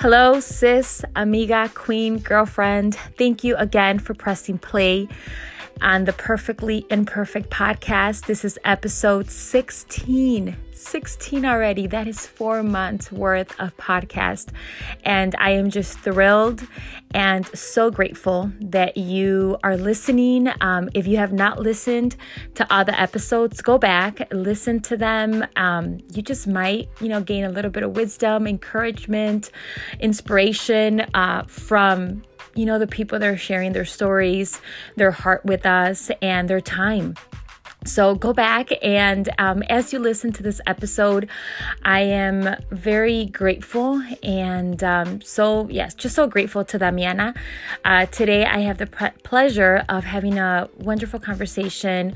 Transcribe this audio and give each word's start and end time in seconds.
Hello, 0.00 0.38
sis, 0.38 1.04
amiga, 1.16 1.68
queen, 1.74 2.18
girlfriend. 2.18 2.94
Thank 2.94 3.42
you 3.42 3.56
again 3.56 3.98
for 3.98 4.14
pressing 4.14 4.56
play 4.56 5.08
on 5.82 6.04
the 6.04 6.12
Perfectly 6.12 6.86
Imperfect 6.90 7.50
podcast. 7.50 8.26
This 8.26 8.44
is 8.44 8.58
episode 8.64 9.30
16. 9.30 10.56
16 10.72 11.44
already. 11.44 11.86
That 11.86 12.06
is 12.06 12.26
four 12.26 12.62
months 12.62 13.10
worth 13.10 13.58
of 13.60 13.76
podcast. 13.76 14.50
And 15.04 15.34
I 15.38 15.50
am 15.50 15.70
just 15.70 15.98
thrilled 15.98 16.66
and 17.12 17.46
so 17.48 17.90
grateful 17.90 18.52
that 18.60 18.96
you 18.96 19.58
are 19.64 19.76
listening. 19.76 20.48
Um, 20.60 20.88
if 20.94 21.06
you 21.06 21.16
have 21.16 21.32
not 21.32 21.58
listened 21.58 22.16
to 22.54 22.66
other 22.72 22.94
episodes, 22.96 23.60
go 23.60 23.76
back, 23.76 24.32
listen 24.32 24.80
to 24.82 24.96
them. 24.96 25.44
Um, 25.56 25.98
you 26.12 26.22
just 26.22 26.46
might, 26.46 26.88
you 27.00 27.08
know, 27.08 27.20
gain 27.20 27.44
a 27.44 27.50
little 27.50 27.70
bit 27.70 27.82
of 27.82 27.96
wisdom, 27.96 28.46
encouragement, 28.46 29.50
inspiration 30.00 31.00
uh, 31.14 31.42
from 31.48 32.22
you 32.58 32.66
know, 32.66 32.78
the 32.78 32.88
people 32.88 33.20
that 33.20 33.28
are 33.28 33.36
sharing 33.36 33.72
their 33.72 33.84
stories, 33.84 34.60
their 34.96 35.12
heart 35.12 35.44
with 35.44 35.64
us, 35.64 36.10
and 36.20 36.50
their 36.50 36.60
time. 36.60 37.14
So 37.84 38.16
go 38.16 38.32
back 38.32 38.70
and 38.82 39.30
um, 39.38 39.62
as 39.70 39.92
you 39.92 40.00
listen 40.00 40.32
to 40.32 40.42
this 40.42 40.60
episode, 40.66 41.30
I 41.84 42.00
am 42.00 42.56
very 42.72 43.26
grateful 43.26 44.02
and 44.24 44.82
um, 44.82 45.20
so, 45.20 45.68
yes, 45.68 45.94
just 45.94 46.16
so 46.16 46.26
grateful 46.26 46.64
to 46.64 46.78
Damiana. 46.78 47.36
Uh, 47.84 48.06
today, 48.06 48.44
I 48.44 48.58
have 48.58 48.78
the 48.78 48.86
pre- 48.86 49.10
pleasure 49.22 49.84
of 49.88 50.02
having 50.02 50.38
a 50.38 50.68
wonderful 50.78 51.20
conversation 51.20 52.14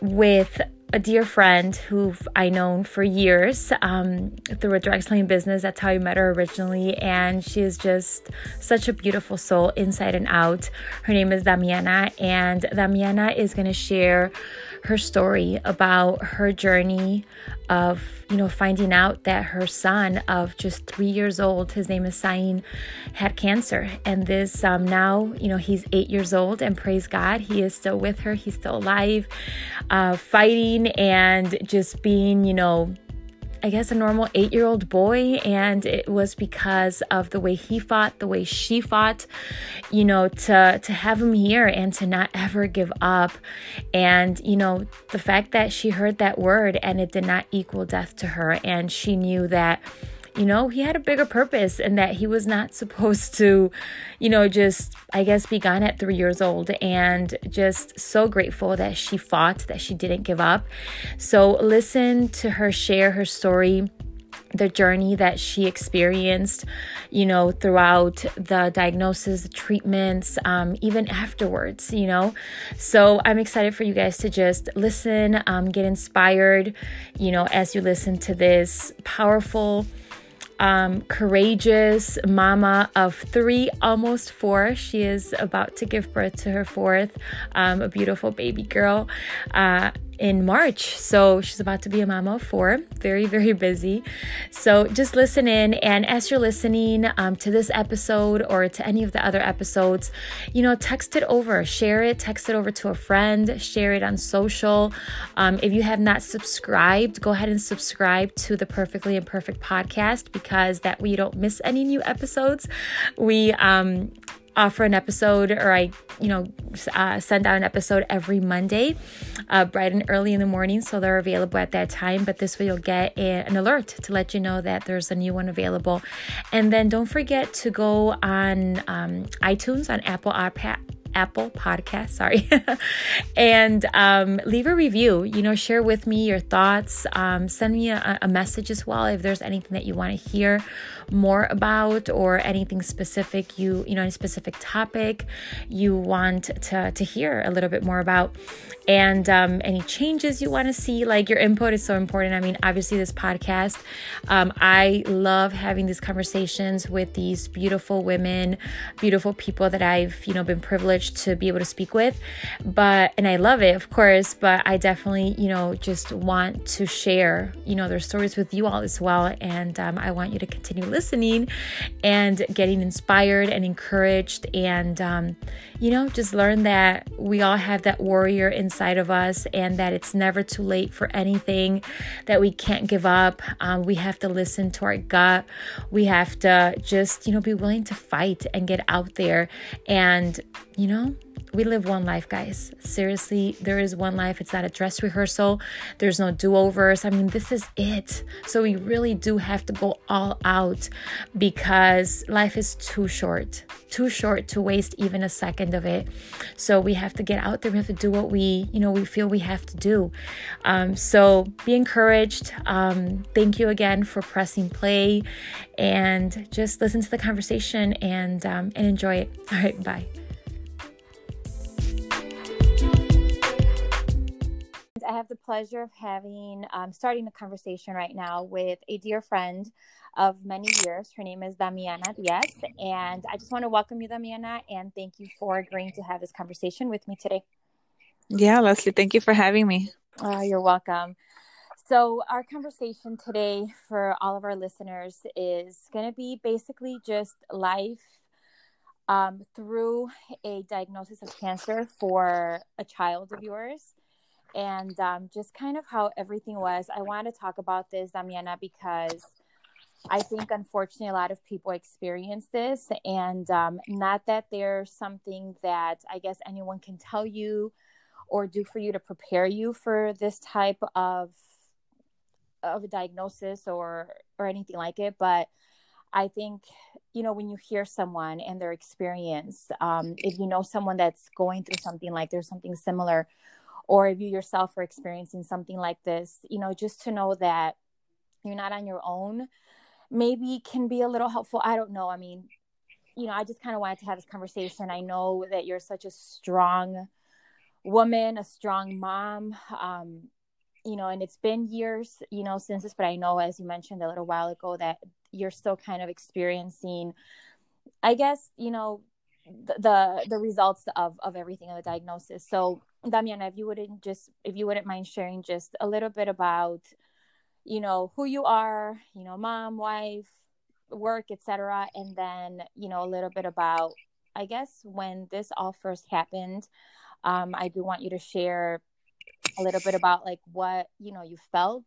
with 0.00 0.60
a 0.94 0.98
dear 1.00 1.24
friend 1.24 1.74
who 1.74 2.14
I 2.36 2.50
known 2.50 2.84
for 2.84 3.02
years 3.02 3.72
um, 3.82 4.30
through 4.60 4.74
a 4.74 4.78
direct 4.78 5.02
selling 5.02 5.26
business. 5.26 5.62
That's 5.62 5.80
how 5.80 5.88
I 5.88 5.98
met 5.98 6.16
her 6.16 6.30
originally, 6.30 6.96
and 6.98 7.42
she 7.42 7.62
is 7.62 7.76
just 7.76 8.30
such 8.60 8.86
a 8.86 8.92
beautiful 8.92 9.36
soul 9.36 9.70
inside 9.70 10.14
and 10.14 10.28
out. 10.28 10.70
Her 11.02 11.12
name 11.12 11.32
is 11.32 11.42
Damiana, 11.42 12.12
and 12.20 12.62
Damiana 12.62 13.36
is 13.36 13.54
going 13.54 13.66
to 13.66 13.72
share 13.72 14.30
her 14.84 14.96
story 14.96 15.58
about 15.64 16.22
her 16.22 16.52
journey 16.52 17.24
of 17.68 18.02
you 18.30 18.36
know 18.36 18.48
finding 18.48 18.92
out 18.92 19.24
that 19.24 19.44
her 19.46 19.66
son 19.66 20.18
of 20.28 20.56
just 20.56 20.86
three 20.86 21.08
years 21.08 21.38
old 21.40 21.72
his 21.72 21.88
name 21.88 22.04
is 22.04 22.16
Sain 22.16 22.62
had 23.14 23.36
cancer. 23.36 23.90
And 24.04 24.26
this 24.26 24.64
um, 24.64 24.84
now 24.84 25.32
you 25.40 25.48
know 25.48 25.56
he's 25.56 25.84
eight 25.92 26.10
years 26.10 26.32
old 26.32 26.62
and 26.62 26.76
praise 26.76 27.06
God 27.06 27.40
he 27.40 27.62
is 27.62 27.74
still 27.74 27.98
with 27.98 28.20
her. 28.20 28.34
He's 28.34 28.54
still 28.54 28.76
alive 28.76 29.26
uh, 29.90 30.16
fighting 30.16 30.88
and 30.88 31.56
just 31.64 32.02
being 32.02 32.44
you 32.44 32.54
know 32.54 32.94
I 33.64 33.70
guess, 33.70 33.90
a 33.90 33.94
normal 33.94 34.28
eight 34.34 34.52
year 34.52 34.66
old 34.66 34.90
boy. 34.90 35.36
And 35.42 35.86
it 35.86 36.06
was 36.06 36.34
because 36.34 37.02
of 37.10 37.30
the 37.30 37.40
way 37.40 37.54
he 37.54 37.78
fought, 37.78 38.18
the 38.18 38.26
way 38.26 38.44
she 38.44 38.82
fought, 38.82 39.24
you 39.90 40.04
know, 40.04 40.28
to, 40.28 40.78
to 40.82 40.92
have 40.92 41.22
him 41.22 41.32
here 41.32 41.66
and 41.66 41.90
to 41.94 42.06
not 42.06 42.28
ever 42.34 42.66
give 42.66 42.92
up. 43.00 43.32
And, 43.94 44.38
you 44.44 44.58
know, 44.58 44.84
the 45.12 45.18
fact 45.18 45.52
that 45.52 45.72
she 45.72 45.88
heard 45.88 46.18
that 46.18 46.38
word 46.38 46.76
and 46.82 47.00
it 47.00 47.10
did 47.10 47.24
not 47.24 47.46
equal 47.52 47.86
death 47.86 48.14
to 48.16 48.26
her. 48.26 48.60
And 48.62 48.92
she 48.92 49.16
knew 49.16 49.48
that 49.48 49.80
you 50.36 50.44
know, 50.44 50.68
he 50.68 50.80
had 50.80 50.96
a 50.96 51.00
bigger 51.00 51.24
purpose 51.24 51.78
and 51.78 51.96
that 51.98 52.14
he 52.16 52.26
was 52.26 52.46
not 52.46 52.74
supposed 52.82 53.34
to, 53.34 53.70
you 54.18 54.28
know, 54.28 54.48
just, 54.48 54.94
I 55.12 55.24
guess, 55.24 55.46
be 55.46 55.58
gone 55.58 55.82
at 55.82 55.98
three 55.98 56.16
years 56.16 56.40
old. 56.40 56.70
And 56.82 57.36
just 57.48 57.98
so 57.98 58.28
grateful 58.28 58.76
that 58.76 58.96
she 58.96 59.16
fought, 59.16 59.66
that 59.68 59.80
she 59.80 59.94
didn't 59.94 60.22
give 60.22 60.40
up. 60.40 60.66
So 61.18 61.52
listen 61.52 62.28
to 62.28 62.50
her 62.50 62.72
share 62.72 63.12
her 63.12 63.24
story 63.24 63.88
the 64.54 64.68
journey 64.68 65.16
that 65.16 65.40
she 65.40 65.66
experienced, 65.66 66.64
you 67.10 67.26
know, 67.26 67.50
throughout 67.50 68.24
the 68.36 68.70
diagnosis, 68.72 69.42
the 69.42 69.48
treatments, 69.48 70.38
um, 70.44 70.76
even 70.80 71.08
afterwards, 71.08 71.92
you 71.92 72.06
know. 72.06 72.32
So 72.78 73.20
I'm 73.24 73.38
excited 73.38 73.74
for 73.74 73.82
you 73.82 73.94
guys 73.94 74.16
to 74.18 74.30
just 74.30 74.68
listen, 74.76 75.42
um, 75.48 75.66
get 75.66 75.84
inspired, 75.84 76.74
you 77.18 77.32
know, 77.32 77.46
as 77.46 77.74
you 77.74 77.80
listen 77.80 78.16
to 78.18 78.34
this 78.34 78.92
powerful 79.02 79.86
um, 80.64 81.02
courageous 81.02 82.18
mama 82.26 82.90
of 82.96 83.14
three, 83.14 83.68
almost 83.82 84.32
four. 84.32 84.74
She 84.74 85.02
is 85.02 85.34
about 85.38 85.76
to 85.76 85.84
give 85.84 86.10
birth 86.14 86.36
to 86.36 86.52
her 86.52 86.64
fourth, 86.64 87.10
um, 87.52 87.82
a 87.82 87.88
beautiful 87.90 88.30
baby 88.30 88.62
girl. 88.62 89.06
Uh, 89.52 89.90
in 90.18 90.44
March. 90.44 90.96
So 90.96 91.40
she's 91.40 91.60
about 91.60 91.82
to 91.82 91.88
be 91.88 92.00
a 92.00 92.06
mama 92.06 92.36
of 92.36 92.42
four, 92.42 92.78
very, 93.00 93.26
very 93.26 93.52
busy. 93.52 94.02
So 94.50 94.86
just 94.86 95.14
listen 95.16 95.48
in. 95.48 95.74
And 95.74 96.06
as 96.06 96.30
you're 96.30 96.40
listening 96.40 97.06
um, 97.16 97.36
to 97.36 97.50
this 97.50 97.70
episode 97.74 98.44
or 98.48 98.68
to 98.68 98.86
any 98.86 99.02
of 99.02 99.12
the 99.12 99.24
other 99.24 99.40
episodes, 99.40 100.12
you 100.52 100.62
know, 100.62 100.74
text 100.74 101.16
it 101.16 101.22
over, 101.24 101.64
share 101.64 102.02
it, 102.02 102.18
text 102.18 102.48
it 102.48 102.54
over 102.54 102.70
to 102.70 102.88
a 102.88 102.94
friend, 102.94 103.60
share 103.60 103.92
it 103.94 104.02
on 104.02 104.16
social. 104.16 104.92
Um, 105.36 105.58
if 105.62 105.72
you 105.72 105.82
have 105.82 106.00
not 106.00 106.22
subscribed, 106.22 107.20
go 107.20 107.30
ahead 107.32 107.48
and 107.48 107.60
subscribe 107.60 108.34
to 108.36 108.56
the 108.56 108.66
Perfectly 108.66 109.16
Imperfect 109.16 109.60
podcast 109.60 110.32
because 110.32 110.80
that 110.80 111.00
way 111.00 111.10
you 111.10 111.16
don't 111.16 111.36
miss 111.36 111.60
any 111.64 111.84
new 111.84 112.02
episodes. 112.04 112.68
We, 113.16 113.52
um, 113.54 114.12
offer 114.56 114.84
an 114.84 114.94
episode 114.94 115.50
or 115.50 115.72
I, 115.72 115.90
you 116.20 116.28
know, 116.28 116.46
uh, 116.94 117.20
send 117.20 117.46
out 117.46 117.56
an 117.56 117.64
episode 117.64 118.04
every 118.08 118.40
Monday, 118.40 118.96
uh, 119.48 119.64
bright 119.64 119.92
and 119.92 120.04
early 120.08 120.32
in 120.32 120.40
the 120.40 120.46
morning. 120.46 120.80
So 120.80 121.00
they're 121.00 121.18
available 121.18 121.58
at 121.58 121.72
that 121.72 121.90
time. 121.90 122.24
But 122.24 122.38
this 122.38 122.58
way 122.58 122.66
you'll 122.66 122.78
get 122.78 123.16
a, 123.18 123.44
an 123.46 123.56
alert 123.56 123.88
to 123.88 124.12
let 124.12 124.34
you 124.34 124.40
know 124.40 124.60
that 124.60 124.84
there's 124.84 125.10
a 125.10 125.14
new 125.14 125.34
one 125.34 125.48
available. 125.48 126.02
And 126.52 126.72
then 126.72 126.88
don't 126.88 127.06
forget 127.06 127.52
to 127.54 127.70
go 127.70 128.16
on 128.22 128.82
um, 128.88 129.24
iTunes, 129.42 129.90
on 129.90 130.00
Apple 130.00 130.32
iPad 130.32 130.78
Apple 131.14 131.50
Podcast, 131.50 132.10
sorry, 132.10 132.48
and 133.36 133.84
um, 133.94 134.40
leave 134.44 134.66
a 134.66 134.74
review. 134.74 135.22
You 135.22 135.42
know, 135.42 135.54
share 135.54 135.82
with 135.82 136.06
me 136.06 136.26
your 136.26 136.40
thoughts. 136.40 137.06
Um, 137.12 137.48
send 137.48 137.74
me 137.74 137.90
a, 137.90 138.18
a, 138.20 138.28
message 138.34 138.70
as 138.70 138.84
well 138.84 139.06
if 139.06 139.22
there's 139.22 139.42
anything 139.42 139.70
that 139.72 139.84
you 139.84 139.94
want 139.94 140.18
to 140.18 140.28
hear 140.30 140.62
more 141.10 141.46
about 141.50 142.08
or 142.08 142.44
anything 142.44 142.80
specific 142.82 143.58
you 143.58 143.84
you 143.86 143.94
know 143.94 144.02
any 144.02 144.10
specific 144.10 144.56
topic 144.58 145.26
you 145.68 145.94
want 145.94 146.50
to 146.62 146.90
to 146.90 147.04
hear 147.04 147.42
a 147.44 147.50
little 147.50 147.68
bit 147.68 147.84
more 147.84 148.00
about 148.00 148.34
and 148.86 149.28
um, 149.28 149.60
any 149.64 149.80
changes 149.82 150.42
you 150.42 150.50
want 150.50 150.68
to 150.68 150.72
see. 150.72 151.04
Like 151.04 151.28
your 151.28 151.38
input 151.38 151.72
is 151.72 151.84
so 151.84 151.96
important. 151.96 152.34
I 152.34 152.40
mean, 152.40 152.56
obviously, 152.62 152.98
this 152.98 153.12
podcast, 153.12 153.82
um, 154.28 154.52
I 154.56 155.02
love 155.06 155.52
having 155.52 155.86
these 155.86 156.00
conversations 156.00 156.88
with 156.88 157.14
these 157.14 157.48
beautiful 157.48 158.02
women, 158.02 158.58
beautiful 159.00 159.32
people 159.34 159.70
that 159.70 159.82
I've, 159.82 160.26
you 160.26 160.34
know, 160.34 160.44
been 160.44 160.60
privileged 160.60 161.03
to 161.12 161.36
be 161.36 161.48
able 161.48 161.58
to 161.58 161.64
speak 161.64 161.94
with. 161.94 162.18
But, 162.64 163.12
and 163.18 163.28
I 163.28 163.36
love 163.36 163.62
it, 163.62 163.74
of 163.74 163.90
course, 163.90 164.34
but 164.34 164.62
I 164.66 164.76
definitely, 164.76 165.34
you 165.38 165.48
know, 165.48 165.74
just 165.74 166.12
want 166.12 166.66
to 166.66 166.86
share, 166.86 167.52
you 167.64 167.74
know, 167.74 167.88
their 167.88 168.00
stories 168.00 168.36
with 168.36 168.54
you 168.54 168.66
all 168.66 168.80
as 168.80 169.00
well. 169.00 169.34
And 169.40 169.78
um, 169.78 169.98
I 169.98 170.10
want 170.10 170.32
you 170.32 170.38
to 170.38 170.46
continue 170.46 170.84
listening 170.84 171.48
and 172.02 172.44
getting 172.52 172.80
inspired 172.80 173.50
and 173.50 173.64
encouraged 173.64 174.46
and, 174.54 175.00
um, 175.00 175.36
you 175.84 175.90
know, 175.90 176.08
just 176.08 176.32
learn 176.32 176.62
that 176.62 177.06
we 177.18 177.42
all 177.42 177.58
have 177.58 177.82
that 177.82 178.00
warrior 178.00 178.48
inside 178.48 178.96
of 178.96 179.10
us 179.10 179.46
and 179.52 179.78
that 179.78 179.92
it's 179.92 180.14
never 180.14 180.42
too 180.42 180.62
late 180.62 180.94
for 180.94 181.14
anything, 181.14 181.82
that 182.24 182.40
we 182.40 182.50
can't 182.50 182.86
give 182.86 183.04
up. 183.04 183.42
Um, 183.60 183.82
we 183.82 183.96
have 183.96 184.18
to 184.20 184.30
listen 184.30 184.70
to 184.70 184.86
our 184.86 184.96
gut. 184.96 185.44
We 185.90 186.06
have 186.06 186.38
to 186.38 186.74
just, 186.82 187.26
you 187.26 187.34
know, 187.34 187.40
be 187.42 187.52
willing 187.52 187.84
to 187.84 187.94
fight 187.94 188.46
and 188.54 188.66
get 188.66 188.82
out 188.88 189.16
there 189.16 189.50
and, 189.86 190.40
you 190.74 190.86
know, 190.86 191.16
we 191.54 191.62
live 191.62 191.86
one 191.86 192.04
life, 192.04 192.28
guys. 192.28 192.72
Seriously, 192.80 193.56
there 193.60 193.78
is 193.78 193.94
one 193.94 194.16
life. 194.16 194.40
It's 194.40 194.52
not 194.52 194.64
a 194.64 194.68
dress 194.68 195.02
rehearsal. 195.02 195.60
There's 195.98 196.18
no 196.18 196.32
do 196.32 196.56
overs. 196.56 197.04
I 197.04 197.10
mean, 197.10 197.28
this 197.28 197.52
is 197.52 197.66
it. 197.76 198.24
So 198.46 198.62
we 198.62 198.74
really 198.74 199.14
do 199.14 199.38
have 199.38 199.64
to 199.66 199.72
go 199.72 200.00
all 200.08 200.38
out 200.44 200.88
because 201.38 202.24
life 202.28 202.56
is 202.56 202.74
too 202.74 203.06
short, 203.06 203.64
too 203.88 204.08
short 204.08 204.48
to 204.48 204.60
waste 204.60 204.96
even 204.98 205.22
a 205.22 205.28
second 205.28 205.74
of 205.74 205.86
it. 205.86 206.08
So 206.56 206.80
we 206.80 206.94
have 206.94 207.14
to 207.14 207.22
get 207.22 207.44
out 207.44 207.62
there. 207.62 207.70
We 207.70 207.78
have 207.78 207.86
to 207.86 207.92
do 207.92 208.10
what 208.10 208.30
we, 208.30 208.68
you 208.72 208.80
know, 208.80 208.90
we 208.90 209.04
feel 209.04 209.28
we 209.28 209.38
have 209.38 209.64
to 209.66 209.76
do. 209.76 210.10
Um, 210.64 210.96
so 210.96 211.46
be 211.64 211.74
encouraged. 211.74 212.52
Um, 212.66 213.24
thank 213.34 213.60
you 213.60 213.68
again 213.68 214.02
for 214.02 214.22
pressing 214.22 214.70
play 214.70 215.22
and 215.78 216.48
just 216.50 216.80
listen 216.80 217.00
to 217.00 217.10
the 217.10 217.18
conversation 217.18 217.92
and 217.94 218.44
um, 218.44 218.72
and 218.74 218.86
enjoy 218.86 219.16
it. 219.16 219.30
All 219.52 219.58
right, 219.58 219.80
bye. 219.82 220.23
Have 225.24 225.28
the 225.28 225.36
pleasure 225.36 225.80
of 225.80 225.90
having, 225.98 226.64
um, 226.72 226.92
starting 226.92 227.26
a 227.26 227.30
conversation 227.30 227.94
right 227.94 228.14
now 228.14 228.42
with 228.42 228.78
a 228.88 228.98
dear 228.98 229.22
friend 229.22 229.70
of 230.18 230.44
many 230.44 230.68
years. 230.84 231.12
Her 231.16 231.22
name 231.22 231.42
is 231.42 231.56
Damiana 231.56 232.14
Diaz. 232.14 232.54
And 232.78 233.24
I 233.30 233.38
just 233.38 233.50
want 233.50 233.62
to 233.62 233.70
welcome 233.70 234.02
you, 234.02 234.08
Damiana, 234.08 234.60
and 234.68 234.94
thank 234.94 235.14
you 235.18 235.28
for 235.38 235.58
agreeing 235.58 235.92
to 235.92 236.02
have 236.02 236.20
this 236.20 236.30
conversation 236.30 236.90
with 236.90 237.08
me 237.08 237.16
today. 237.16 237.42
Yeah, 238.28 238.60
Leslie, 238.60 238.92
thank 238.92 239.14
you 239.14 239.20
for 239.22 239.32
having 239.32 239.66
me. 239.66 239.90
Uh, 240.22 240.40
you're 240.40 240.60
welcome. 240.60 241.16
So, 241.86 242.22
our 242.30 242.44
conversation 242.44 243.16
today 243.16 243.66
for 243.88 244.16
all 244.20 244.36
of 244.36 244.44
our 244.44 244.56
listeners 244.56 245.20
is 245.36 245.88
going 245.92 246.06
to 246.06 246.14
be 246.14 246.38
basically 246.42 246.98
just 247.04 247.36
life 247.50 248.20
um, 249.08 249.40
through 249.56 250.08
a 250.44 250.62
diagnosis 250.68 251.22
of 251.22 251.38
cancer 251.38 251.86
for 251.98 252.60
a 252.78 252.84
child 252.84 253.32
of 253.32 253.42
yours 253.42 253.94
and 254.54 254.98
um, 255.00 255.30
just 255.32 255.54
kind 255.54 255.76
of 255.76 255.84
how 255.86 256.10
everything 256.16 256.56
was. 256.58 256.86
I 256.94 257.02
want 257.02 257.26
to 257.26 257.32
talk 257.32 257.58
about 257.58 257.90
this, 257.90 258.10
Damiana, 258.12 258.58
because 258.60 259.24
I 260.08 260.20
think 260.20 260.50
unfortunately 260.50 261.08
a 261.08 261.12
lot 261.12 261.30
of 261.30 261.44
people 261.44 261.72
experience 261.72 262.46
this, 262.52 262.88
and 263.04 263.50
um, 263.50 263.80
not 263.88 264.26
that 264.26 264.46
there's 264.50 264.92
something 264.92 265.56
that 265.62 266.02
I 266.10 266.18
guess 266.18 266.38
anyone 266.46 266.78
can 266.78 266.98
tell 266.98 267.26
you 267.26 267.72
or 268.28 268.46
do 268.46 268.64
for 268.64 268.78
you 268.78 268.92
to 268.92 268.98
prepare 268.98 269.46
you 269.46 269.72
for 269.72 270.12
this 270.18 270.38
type 270.40 270.78
of 270.94 271.30
of 272.62 272.84
a 272.84 272.88
diagnosis 272.88 273.68
or 273.68 274.08
or 274.38 274.46
anything 274.46 274.76
like 274.76 274.98
it 274.98 275.14
but 275.18 275.48
i 276.12 276.28
think 276.28 276.62
you 277.12 277.22
know 277.22 277.32
when 277.32 277.48
you 277.48 277.56
hear 277.56 277.84
someone 277.84 278.40
and 278.40 278.60
their 278.60 278.72
experience 278.72 279.70
um, 279.80 280.14
if 280.18 280.38
you 280.38 280.46
know 280.46 280.62
someone 280.62 280.96
that's 280.96 281.28
going 281.36 281.62
through 281.62 281.80
something 281.80 282.12
like 282.12 282.30
there's 282.30 282.48
something 282.48 282.74
similar 282.74 283.28
or 283.88 284.08
if 284.08 284.20
you 284.20 284.28
yourself 284.28 284.76
are 284.76 284.82
experiencing 284.82 285.42
something 285.42 285.76
like 285.76 285.98
this 286.04 286.38
you 286.50 286.58
know 286.58 286.72
just 286.72 287.02
to 287.02 287.12
know 287.12 287.34
that 287.34 287.76
you're 288.44 288.54
not 288.54 288.72
on 288.72 288.86
your 288.86 289.00
own 289.04 289.46
maybe 290.10 290.60
can 290.64 290.86
be 290.86 291.00
a 291.00 291.08
little 291.08 291.28
helpful. 291.28 291.60
I 291.64 291.76
don't 291.76 291.92
know. 291.92 292.08
I 292.08 292.16
mean 292.16 292.44
you 293.16 293.26
know 293.26 293.32
i 293.32 293.44
just 293.44 293.62
kind 293.62 293.76
of 293.76 293.80
wanted 293.80 294.00
to 294.00 294.06
have 294.06 294.18
this 294.18 294.26
conversation. 294.30 294.90
I 294.90 295.00
know 295.00 295.44
that 295.50 295.66
you're 295.66 295.80
such 295.80 296.04
a 296.04 296.10
strong 296.10 297.08
woman 297.84 298.38
a 298.38 298.44
strong 298.44 298.98
mom 298.98 299.54
um, 299.78 300.28
you 300.84 300.96
know, 300.96 301.08
and 301.08 301.22
it's 301.22 301.38
been 301.38 301.66
years, 301.66 302.18
you 302.30 302.44
know, 302.44 302.58
since 302.58 302.82
this, 302.82 302.94
but 302.94 303.06
I 303.06 303.16
know, 303.16 303.38
as 303.38 303.58
you 303.58 303.66
mentioned 303.66 304.02
a 304.02 304.08
little 304.08 304.26
while 304.26 304.48
ago, 304.48 304.76
that 304.76 304.98
you're 305.32 305.50
still 305.50 305.76
kind 305.76 306.02
of 306.02 306.08
experiencing, 306.08 307.14
I 308.02 308.14
guess, 308.14 308.50
you 308.56 308.70
know, 308.70 309.00
the 309.46 310.24
the, 310.28 310.38
results 310.38 310.84
of 310.96 311.18
of 311.22 311.36
everything 311.36 311.70
of 311.70 311.76
the 311.76 311.82
diagnosis. 311.82 312.46
So, 312.48 312.82
Damiana, 313.04 313.48
if 313.48 313.56
you 313.56 313.66
wouldn't 313.66 314.02
just, 314.02 314.30
if 314.42 314.56
you 314.56 314.66
wouldn't 314.66 314.86
mind 314.86 315.06
sharing 315.06 315.42
just 315.42 315.76
a 315.80 315.86
little 315.86 316.08
bit 316.08 316.28
about, 316.28 316.80
you 317.64 317.80
know, 317.80 318.12
who 318.16 318.24
you 318.24 318.44
are, 318.44 318.98
you 319.14 319.24
know, 319.24 319.36
mom, 319.36 319.76
wife, 319.76 320.28
work, 320.90 321.26
etc., 321.30 321.86
and 321.94 322.16
then, 322.16 322.62
you 322.74 322.88
know, 322.88 323.04
a 323.04 323.08
little 323.08 323.30
bit 323.30 323.44
about, 323.44 323.92
I 324.34 324.46
guess, 324.46 324.80
when 324.84 325.28
this 325.30 325.50
all 325.56 325.72
first 325.72 326.06
happened. 326.10 326.66
Um, 327.22 327.54
I 327.54 327.68
do 327.68 327.84
want 327.84 328.02
you 328.02 328.10
to 328.10 328.18
share 328.18 328.80
a 329.58 329.62
little 329.62 329.80
bit 329.80 329.94
about 329.94 330.24
like 330.24 330.40
what 330.52 330.86
you 330.98 331.12
know 331.12 331.22
you 331.22 331.36
felt 331.52 331.84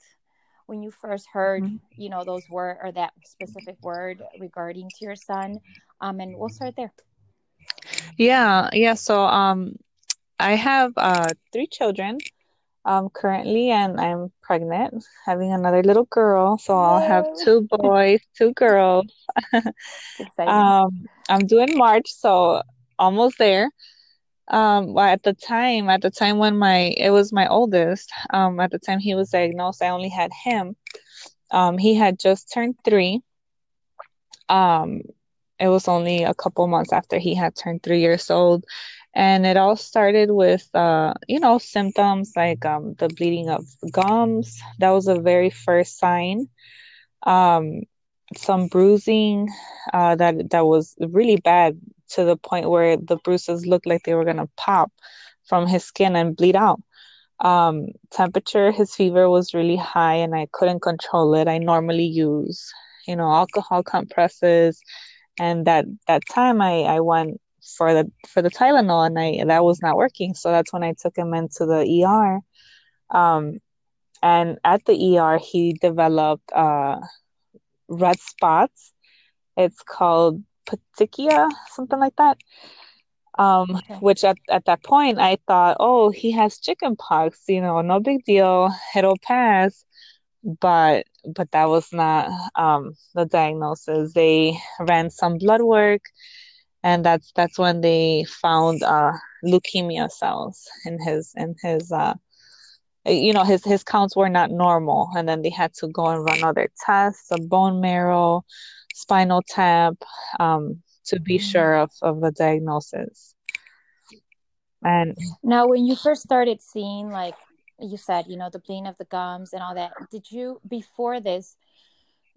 when 0.68 0.81
you 0.81 0.92
first 0.92 1.27
heard 1.31 1.63
mm-hmm. 1.63 1.77
you 1.95 2.10
know 2.10 2.24
those 2.24 2.48
word 2.50 2.77
or 2.81 2.92
that 2.92 3.13
specific 3.25 3.75
word 3.81 4.21
regarding 4.39 4.89
to 4.89 5.06
your 5.06 5.15
son 5.15 5.60
um 6.01 6.19
and 6.19 6.38
we'll 6.38 6.50
start 6.50 6.75
there 6.75 6.92
yeah 8.17 8.69
yeah 8.73 8.93
so 8.95 9.21
um 9.25 9.75
i 10.39 10.53
have 10.55 10.91
uh 10.97 11.33
three 11.53 11.67
children 11.67 12.17
um 12.85 13.09
currently 13.09 13.69
and 13.71 13.99
i'm 13.99 14.31
pregnant 14.41 15.03
having 15.25 15.51
another 15.53 15.83
little 15.83 16.05
girl 16.05 16.57
so 16.57 16.77
i'll 16.77 16.99
have 16.99 17.25
two 17.43 17.67
boys 17.71 18.19
two 18.37 18.53
girls. 18.53 19.05
Um 20.45 21.09
i'm 21.29 21.45
doing 21.47 21.77
march 21.77 22.09
so 22.11 22.61
almost 22.99 23.37
there. 23.37 23.69
Um 24.49 24.97
at 24.97 25.23
the 25.23 25.33
time 25.33 25.89
at 25.89 26.01
the 26.01 26.11
time 26.11 26.37
when 26.39 26.57
my 26.57 26.93
it 26.97 27.11
was 27.11 27.31
my 27.33 27.47
oldest 27.47 28.11
um 28.31 28.59
at 28.59 28.71
the 28.71 28.79
time 28.79 28.99
he 28.99 29.15
was 29.15 29.29
diagnosed 29.31 29.81
i 29.83 29.89
only 29.89 30.09
had 30.09 30.31
him. 30.45 30.75
Um 31.51 31.77
he 31.77 31.95
had 31.95 32.19
just 32.19 32.51
turned 32.53 32.75
three. 32.83 33.21
Um 34.49 35.01
it 35.59 35.68
was 35.69 35.88
only 35.88 36.24
a 36.24 36.33
couple 36.33 36.68
months 36.68 36.94
after 36.94 37.18
he 37.18 37.36
had 37.36 37.56
turned 37.56 37.83
three 37.83 38.00
years 38.01 38.30
old 38.30 38.65
and 39.15 39.45
it 39.45 39.57
all 39.57 39.75
started 39.75 40.31
with 40.31 40.68
uh 40.75 41.13
you 41.27 41.39
know 41.39 41.57
symptoms 41.57 42.33
like 42.36 42.65
um 42.65 42.94
the 43.00 43.09
bleeding 43.09 43.50
of 43.50 43.65
gums 43.92 44.59
that 44.80 44.92
was 44.92 45.07
a 45.07 45.19
very 45.19 45.50
first 45.50 45.98
sign 46.00 46.48
um 47.25 47.81
some 48.36 48.68
bruising 48.68 49.48
uh 49.94 50.15
that 50.15 50.50
that 50.51 50.65
was 50.65 50.95
really 51.12 51.38
bad 51.38 51.80
to 52.10 52.24
the 52.24 52.38
point 52.38 52.69
where 52.69 52.98
the 52.98 53.18
bruises 53.24 53.65
looked 53.65 53.86
like 53.86 54.03
they 54.03 54.13
were 54.13 54.25
going 54.25 54.38
to 54.38 54.50
pop 54.57 54.92
from 55.48 55.68
his 55.68 55.83
skin 55.83 56.15
and 56.15 56.36
bleed 56.36 56.56
out. 56.56 56.81
Um, 57.39 57.88
temperature, 58.12 58.71
his 58.71 58.95
fever 58.95 59.30
was 59.30 59.53
really 59.53 59.75
high 59.77 60.15
and 60.15 60.36
I 60.36 60.48
couldn't 60.51 60.81
control 60.81 61.33
it. 61.36 61.48
I 61.48 61.57
normally 61.57 62.06
use, 62.06 62.71
you 63.07 63.15
know, 63.15 63.31
alcohol 63.31 63.83
compresses. 63.83 64.81
And 65.39 65.66
that, 65.66 65.86
that 66.07 66.24
time 66.30 66.62
I, 66.62 66.81
I 66.81 67.00
went 67.00 67.39
for 67.78 67.94
the, 67.94 68.12
for 68.28 68.42
the 68.42 68.50
Tylenol 68.50 69.06
and 69.06 69.19
I, 69.19 69.44
that 69.45 69.63
was 69.63 69.81
not 69.81 69.98
working. 69.98 70.34
So 70.34 70.51
that's 70.51 70.74
when 70.74 70.84
I 70.84 70.94
took 71.00 71.18
him 71.18 71.34
into 71.34 71.66
the 71.66 72.04
ER. 72.06 72.39
Um, 73.18 73.60
and 74.24 74.57
at 74.63 74.86
the 74.86 75.18
ER, 75.18 75.38
he 75.38 75.74
developed, 75.74 76.51
uh, 76.54 77.00
red 77.88 78.19
spots. 78.19 78.94
It's 79.56 79.81
called 79.81 80.44
petechia, 80.66 81.50
something 81.69 82.00
like 82.00 82.16
that. 82.18 82.38
Um, 83.39 83.75
okay. 83.75 83.95
which 84.00 84.24
at, 84.24 84.38
at 84.50 84.66
that 84.66 84.84
point 84.84 85.19
I 85.19 85.38
thought, 85.45 85.78
oh, 85.80 86.10
he 86.10 86.31
has 86.31 86.57
chicken 86.57 86.95
pox, 86.95 87.44
you 87.48 87.62
know, 87.62 87.81
no 87.81 88.00
big 88.00 88.25
deal, 88.25 88.72
it'll 88.95 89.19
pass. 89.22 89.86
But 90.44 91.06
but 91.36 91.51
that 91.51 91.66
was 91.66 91.92
not 91.92 92.30
um, 92.56 92.94
the 93.16 93.25
diagnosis. 93.25 94.13
They 94.13 94.57
ran 94.80 95.10
some 95.10 95.38
blood 95.38 95.62
work, 95.62 96.01
and 96.84 97.04
that's 97.04 97.31
that's 97.36 97.57
when 97.57 97.81
they 97.81 98.25
found 98.42 98.84
uh, 98.84 99.13
leukemia 99.44 100.10
cells 100.10 100.68
in 100.86 101.00
his 101.04 101.34
in 101.36 101.56
his 101.62 101.92
uh, 101.92 102.13
you 103.06 103.34
know 103.34 103.44
his 103.44 103.63
his 103.63 103.84
counts 103.84 104.16
were 104.16 104.30
not 104.30 104.51
normal, 104.51 105.10
and 105.16 105.28
then 105.28 105.42
they 105.42 105.50
had 105.50 105.74
to 105.75 105.88
go 105.88 106.07
and 106.07 106.24
run 106.24 106.44
other 106.44 106.69
tests, 106.86 107.31
a 107.31 107.39
bone 107.39 107.81
marrow, 107.81 108.44
spinal 108.94 109.42
tap 109.48 109.95
um, 110.39 110.81
to 111.06 111.19
be 111.19 111.38
mm-hmm. 111.38 111.50
sure 111.50 111.75
of, 111.75 111.92
of 112.01 112.22
the 112.22 112.31
diagnosis. 112.31 113.34
And 114.84 115.18
now, 115.44 115.68
when 115.68 115.86
you 115.86 115.95
first 115.95 116.22
started 116.22 116.62
seeing, 116.62 117.10
like 117.10 117.36
you 117.79 117.97
said, 117.97 118.25
you 118.27 118.38
know, 118.38 118.50
the 118.51 118.59
bleeding 118.59 118.88
of 118.88 118.97
the 118.97 119.06
gums 119.06 119.53
and 119.53 119.62
all 119.62 119.75
that, 119.75 119.91
did 120.12 120.31
you, 120.31 120.62
before 120.68 121.19
this, 121.19 121.56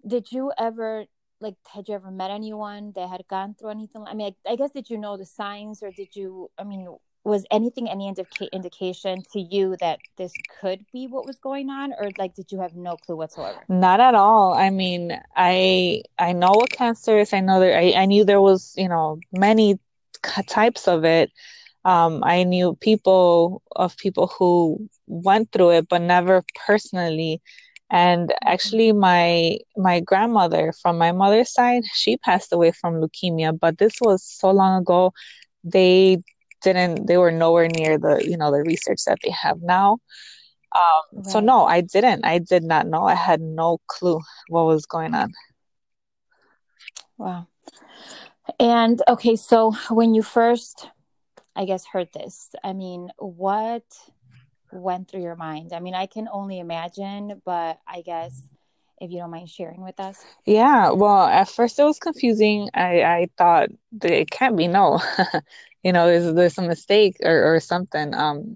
did 0.05 0.31
you 0.31 0.51
ever, 0.57 1.05
like, 1.39 1.55
had 1.73 1.87
you 1.87 1.95
ever 1.95 2.11
met 2.11 2.31
anyone 2.31 2.91
that 2.95 3.09
had 3.09 3.27
gone 3.27 3.55
through 3.59 3.69
anything? 3.69 4.03
I 4.07 4.13
mean, 4.13 4.33
I, 4.45 4.51
I 4.51 4.55
guess, 4.55 4.71
did 4.71 4.89
you 4.89 4.97
know 4.97 5.17
the 5.17 5.25
signs 5.25 5.81
or 5.83 5.91
did 5.91 6.15
you, 6.15 6.49
I 6.57 6.63
mean, 6.63 6.87
was 7.23 7.45
anything 7.51 7.89
any 7.89 8.07
indica- 8.07 8.53
indication 8.53 9.23
to 9.33 9.39
you 9.39 9.75
that 9.79 9.99
this 10.17 10.31
could 10.59 10.85
be 10.91 11.07
what 11.07 11.25
was 11.25 11.37
going 11.37 11.69
on? 11.69 11.93
Or 11.99 12.09
like 12.17 12.33
did 12.33 12.51
you 12.51 12.59
have 12.59 12.75
no 12.75 12.95
clue 12.95 13.15
whatsoever? 13.15 13.59
Not 13.69 13.99
at 13.99 14.15
all. 14.15 14.53
I 14.53 14.69
mean 14.69 15.19
i 15.35 16.01
i 16.17 16.33
know 16.33 16.51
what 16.51 16.71
cancer 16.71 17.19
is. 17.19 17.33
I 17.33 17.39
know 17.41 17.59
that 17.59 17.77
i, 17.77 17.93
I 18.01 18.05
knew 18.05 18.25
there 18.25 18.41
was 18.41 18.73
you 18.77 18.89
know 18.89 19.19
many 19.31 19.79
types 20.47 20.87
of 20.87 21.05
it. 21.05 21.31
Um, 21.83 22.23
i 22.23 22.43
knew 22.43 22.75
people 22.75 23.61
of 23.75 23.97
people 23.97 24.27
who 24.27 24.89
went 25.11 25.51
through 25.51 25.71
it 25.71 25.87
but 25.89 26.01
never 26.01 26.43
personally. 26.65 27.41
And 27.89 28.33
actually 28.45 28.93
my 28.93 29.57
my 29.75 29.99
grandmother 29.99 30.73
from 30.81 30.97
my 30.97 31.11
mother's 31.11 31.51
side 31.53 31.83
she 31.93 32.15
passed 32.15 32.53
away 32.53 32.71
from 32.71 33.01
leukemia 33.01 33.57
but 33.59 33.77
this 33.77 33.95
was 33.99 34.23
so 34.23 34.49
long 34.51 34.81
ago. 34.81 35.11
They 35.63 36.23
didn't 36.63 37.07
they 37.07 37.17
were 37.17 37.31
nowhere 37.31 37.67
near 37.67 37.97
the 37.97 38.23
you 38.25 38.37
know 38.37 38.51
the 38.51 38.63
research 38.63 39.01
that 39.05 39.19
they 39.23 39.31
have 39.31 39.61
now. 39.61 39.97
Um, 40.73 41.01
right. 41.11 41.25
so 41.25 41.39
no 41.41 41.65
i 41.65 41.81
didn't. 41.81 42.23
I 42.23 42.39
did 42.39 42.63
not 42.63 42.87
know. 42.87 43.03
I 43.03 43.15
had 43.15 43.41
no 43.41 43.79
clue 43.87 44.21
what 44.47 44.65
was 44.65 44.85
going 44.85 45.13
on. 45.13 45.33
Wow. 47.17 47.47
And 48.57 49.01
okay 49.07 49.35
so 49.35 49.73
when 49.89 50.15
you 50.15 50.23
first 50.23 50.89
i 51.55 51.65
guess 51.65 51.85
heard 51.91 52.07
this 52.13 52.49
i 52.63 52.71
mean 52.71 53.09
what 53.17 53.83
went 54.73 55.09
through 55.09 55.21
your 55.23 55.35
mind? 55.35 55.73
I 55.73 55.79
mean 55.79 55.95
i 55.95 56.05
can 56.05 56.27
only 56.31 56.59
imagine 56.59 57.41
but 57.45 57.79
i 57.87 58.01
guess 58.01 58.49
if 59.01 59.09
you 59.09 59.17
don't 59.17 59.31
mind 59.31 59.49
sharing 59.49 59.81
with 59.81 59.99
us. 59.99 60.23
Yeah 60.45 60.91
well 60.91 61.25
at 61.25 61.49
first 61.49 61.79
it 61.79 61.83
was 61.83 61.99
confusing. 61.99 62.69
I 62.73 63.01
i 63.03 63.27
thought 63.37 63.69
it 64.03 64.29
can't 64.29 64.55
be 64.55 64.67
no. 64.67 65.01
You 65.83 65.93
know 65.93 66.05
there's 66.05 66.31
there's 66.35 66.57
a 66.59 66.61
mistake 66.61 67.15
or, 67.23 67.55
or 67.55 67.59
something. 67.59 68.13
Um 68.13 68.55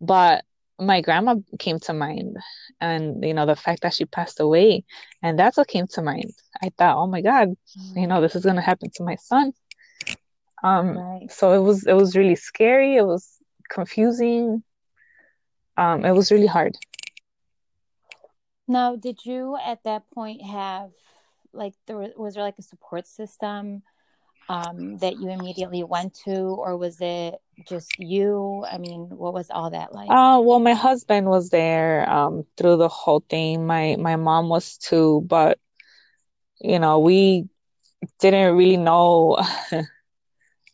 but 0.00 0.44
my 0.78 1.00
grandma 1.00 1.34
came 1.58 1.80
to 1.80 1.92
mind 1.92 2.36
and 2.80 3.24
you 3.24 3.34
know 3.34 3.44
the 3.44 3.56
fact 3.56 3.82
that 3.82 3.94
she 3.94 4.04
passed 4.04 4.38
away 4.38 4.84
and 5.20 5.36
that's 5.36 5.56
what 5.56 5.66
came 5.66 5.88
to 5.88 6.02
mind. 6.02 6.30
I 6.62 6.70
thought 6.78 6.96
oh 6.96 7.08
my 7.08 7.22
god 7.22 7.48
mm-hmm. 7.48 7.98
you 7.98 8.06
know 8.06 8.20
this 8.20 8.36
is 8.36 8.44
going 8.44 8.54
to 8.54 8.62
happen 8.62 8.90
to 8.94 9.02
my 9.02 9.16
son. 9.16 9.52
Um 10.62 10.96
right. 10.96 11.32
so 11.32 11.52
it 11.52 11.62
was 11.66 11.84
it 11.84 11.94
was 11.94 12.14
really 12.14 12.36
scary. 12.36 12.96
It 12.96 13.04
was 13.04 13.28
confusing 13.68 14.62
um 15.76 16.04
it 16.04 16.12
was 16.12 16.30
really 16.30 16.46
hard 16.46 16.76
Now, 18.68 18.96
did 18.96 19.24
you 19.24 19.56
at 19.62 19.82
that 19.84 20.08
point 20.14 20.42
have 20.42 20.90
like 21.52 21.74
there 21.86 21.98
was, 21.98 22.10
was 22.16 22.34
there 22.34 22.44
like 22.44 22.58
a 22.58 22.62
support 22.62 23.06
system 23.06 23.82
um, 24.48 24.98
that 24.98 25.18
you 25.18 25.28
immediately 25.28 25.82
went 25.82 26.14
to, 26.24 26.32
or 26.32 26.76
was 26.76 27.00
it 27.00 27.34
just 27.68 27.98
you? 27.98 28.64
I 28.70 28.78
mean, 28.78 29.08
what 29.10 29.34
was 29.34 29.50
all 29.50 29.70
that 29.70 29.94
like? 29.94 30.10
Uh, 30.10 30.40
well, 30.42 30.58
my 30.58 30.74
husband 30.74 31.26
was 31.26 31.50
there 31.50 32.08
um, 32.08 32.44
through 32.56 32.76
the 32.76 32.88
whole 32.88 33.22
thing. 33.28 33.66
My 33.66 33.96
my 33.98 34.16
mom 34.16 34.48
was 34.48 34.78
too, 34.78 35.22
but 35.26 35.58
you 36.60 36.78
know, 36.78 37.00
we 37.00 37.48
didn't 38.20 38.56
really 38.56 38.76
know. 38.76 39.38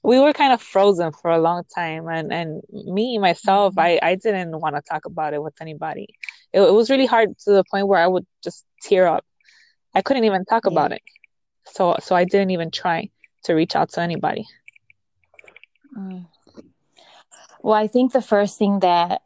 we 0.09 0.19
were 0.19 0.33
kind 0.33 0.53
of 0.55 0.63
frozen 0.63 1.13
for 1.13 1.31
a 1.31 1.41
long 1.49 1.65
time, 1.75 2.09
and 2.09 2.33
and 2.33 2.63
me 2.99 3.19
myself, 3.19 3.75
Mhm. 3.75 3.89
I 3.89 3.91
I 4.11 4.15
didn't 4.15 4.59
want 4.63 4.75
to 4.77 4.83
talk 4.83 5.05
about 5.05 5.35
it 5.35 5.43
with 5.43 5.57
anybody. 5.61 6.07
It, 6.53 6.61
it 6.63 6.75
was 6.79 6.91
really 6.91 7.07
hard 7.15 7.29
to 7.45 7.51
the 7.53 7.65
point 7.71 7.89
where 7.89 8.03
I 8.03 8.07
would 8.07 8.27
just 8.43 8.65
tear 8.83 9.07
up. 9.07 9.25
I 9.95 10.01
couldn't 10.03 10.25
even 10.25 10.45
talk 10.47 10.65
Yeah. 10.67 10.73
about 10.75 10.93
it. 10.93 11.03
So 11.77 11.97
so 12.01 12.17
I 12.17 12.25
didn't 12.25 12.53
even 12.57 12.71
try 12.71 13.11
to 13.45 13.55
reach 13.55 13.75
out 13.77 13.91
to 13.95 14.01
anybody. 14.01 14.45
Mm. 15.97 16.27
Well, 17.63 17.75
I 17.75 17.87
think 17.87 18.13
the 18.13 18.23
first 18.23 18.59
thing 18.59 18.81
that 18.81 19.23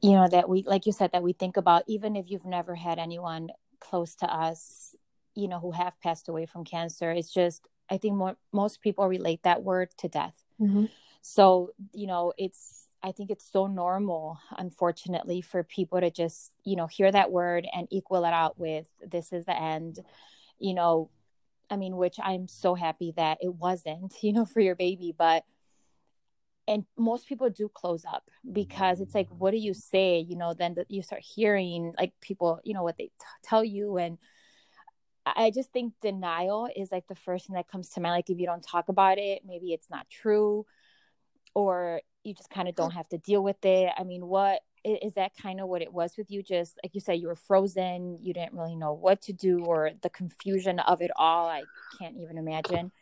you 0.00 0.12
know 0.12 0.28
that 0.28 0.48
we 0.48 0.62
like 0.66 0.86
you 0.86 0.92
said 0.92 1.12
that 1.12 1.22
we 1.22 1.32
think 1.32 1.56
about 1.56 1.82
even 1.86 2.16
if 2.16 2.30
you've 2.30 2.46
never 2.46 2.74
had 2.76 2.98
anyone 2.98 3.50
close 3.80 4.14
to 4.16 4.26
us 4.32 4.94
you 5.34 5.48
know 5.48 5.58
who 5.60 5.72
have 5.72 6.00
passed 6.00 6.28
away 6.28 6.46
from 6.46 6.64
cancer 6.64 7.10
it's 7.10 7.32
just 7.32 7.66
i 7.90 7.96
think 7.96 8.14
more, 8.14 8.36
most 8.52 8.80
people 8.80 9.06
relate 9.06 9.42
that 9.42 9.62
word 9.62 9.90
to 9.98 10.08
death. 10.08 10.42
Mm-hmm. 10.60 10.86
So 11.22 11.70
you 11.92 12.06
know 12.06 12.32
it's 12.38 12.86
i 13.02 13.12
think 13.12 13.30
it's 13.30 13.50
so 13.50 13.66
normal 13.66 14.38
unfortunately 14.58 15.40
for 15.40 15.62
people 15.62 16.00
to 16.00 16.10
just 16.10 16.52
you 16.64 16.76
know 16.76 16.86
hear 16.86 17.10
that 17.10 17.30
word 17.30 17.66
and 17.74 17.88
equal 17.90 18.24
it 18.24 18.32
out 18.32 18.58
with 18.58 18.86
this 19.06 19.32
is 19.32 19.46
the 19.46 19.58
end 19.58 20.00
you 20.58 20.74
know. 20.74 21.10
I 21.72 21.76
mean 21.76 21.96
which 21.96 22.16
i'm 22.20 22.48
so 22.48 22.74
happy 22.74 23.12
that 23.16 23.38
it 23.40 23.54
wasn't 23.54 24.14
you 24.22 24.32
know 24.32 24.44
for 24.44 24.60
your 24.60 24.74
baby 24.74 25.14
but 25.16 25.44
and 26.70 26.84
most 26.96 27.26
people 27.26 27.50
do 27.50 27.68
close 27.68 28.04
up 28.04 28.30
because 28.52 29.00
it's 29.00 29.14
like 29.14 29.28
what 29.28 29.50
do 29.50 29.56
you 29.56 29.74
say? 29.74 30.20
You 30.20 30.36
know 30.36 30.54
then 30.54 30.76
you 30.88 31.02
start 31.02 31.22
hearing 31.22 31.92
like 31.98 32.12
people 32.20 32.60
you 32.64 32.74
know 32.74 32.84
what 32.84 32.96
they 32.96 33.06
t- 33.06 33.12
tell 33.42 33.64
you 33.64 33.98
and 33.98 34.18
i 35.26 35.50
just 35.50 35.72
think 35.72 35.92
denial 36.00 36.68
is 36.74 36.90
like 36.90 37.06
the 37.08 37.14
first 37.14 37.46
thing 37.46 37.54
that 37.54 37.68
comes 37.68 37.90
to 37.90 38.00
mind 38.00 38.12
like 38.14 38.30
if 38.30 38.38
you 38.38 38.46
don't 38.46 38.62
talk 38.62 38.88
about 38.88 39.18
it 39.18 39.42
maybe 39.44 39.72
it's 39.72 39.90
not 39.90 40.08
true 40.08 40.64
or 41.54 42.00
you 42.24 42.34
just 42.34 42.50
kind 42.50 42.68
of 42.68 42.74
don't 42.74 42.92
have 42.92 43.08
to 43.08 43.18
deal 43.18 43.42
with 43.42 43.64
it. 43.64 43.90
I 43.96 44.04
mean 44.04 44.26
what 44.26 44.60
is 44.84 45.14
that 45.14 45.32
kind 45.36 45.60
of 45.60 45.68
what 45.68 45.82
it 45.82 45.92
was 45.92 46.16
with 46.16 46.30
you? 46.30 46.42
Just 46.42 46.78
like 46.82 46.94
you 46.94 47.00
said 47.00 47.14
you 47.14 47.28
were 47.28 47.36
frozen 47.36 48.18
you 48.20 48.32
didn't 48.32 48.54
really 48.54 48.76
know 48.76 48.92
what 48.92 49.22
to 49.22 49.32
do 49.32 49.64
or 49.64 49.90
the 50.02 50.10
confusion 50.10 50.78
of 50.80 51.02
it 51.02 51.10
all 51.16 51.46
i 51.46 51.62
can't 51.98 52.16
even 52.16 52.38
imagine. 52.38 52.92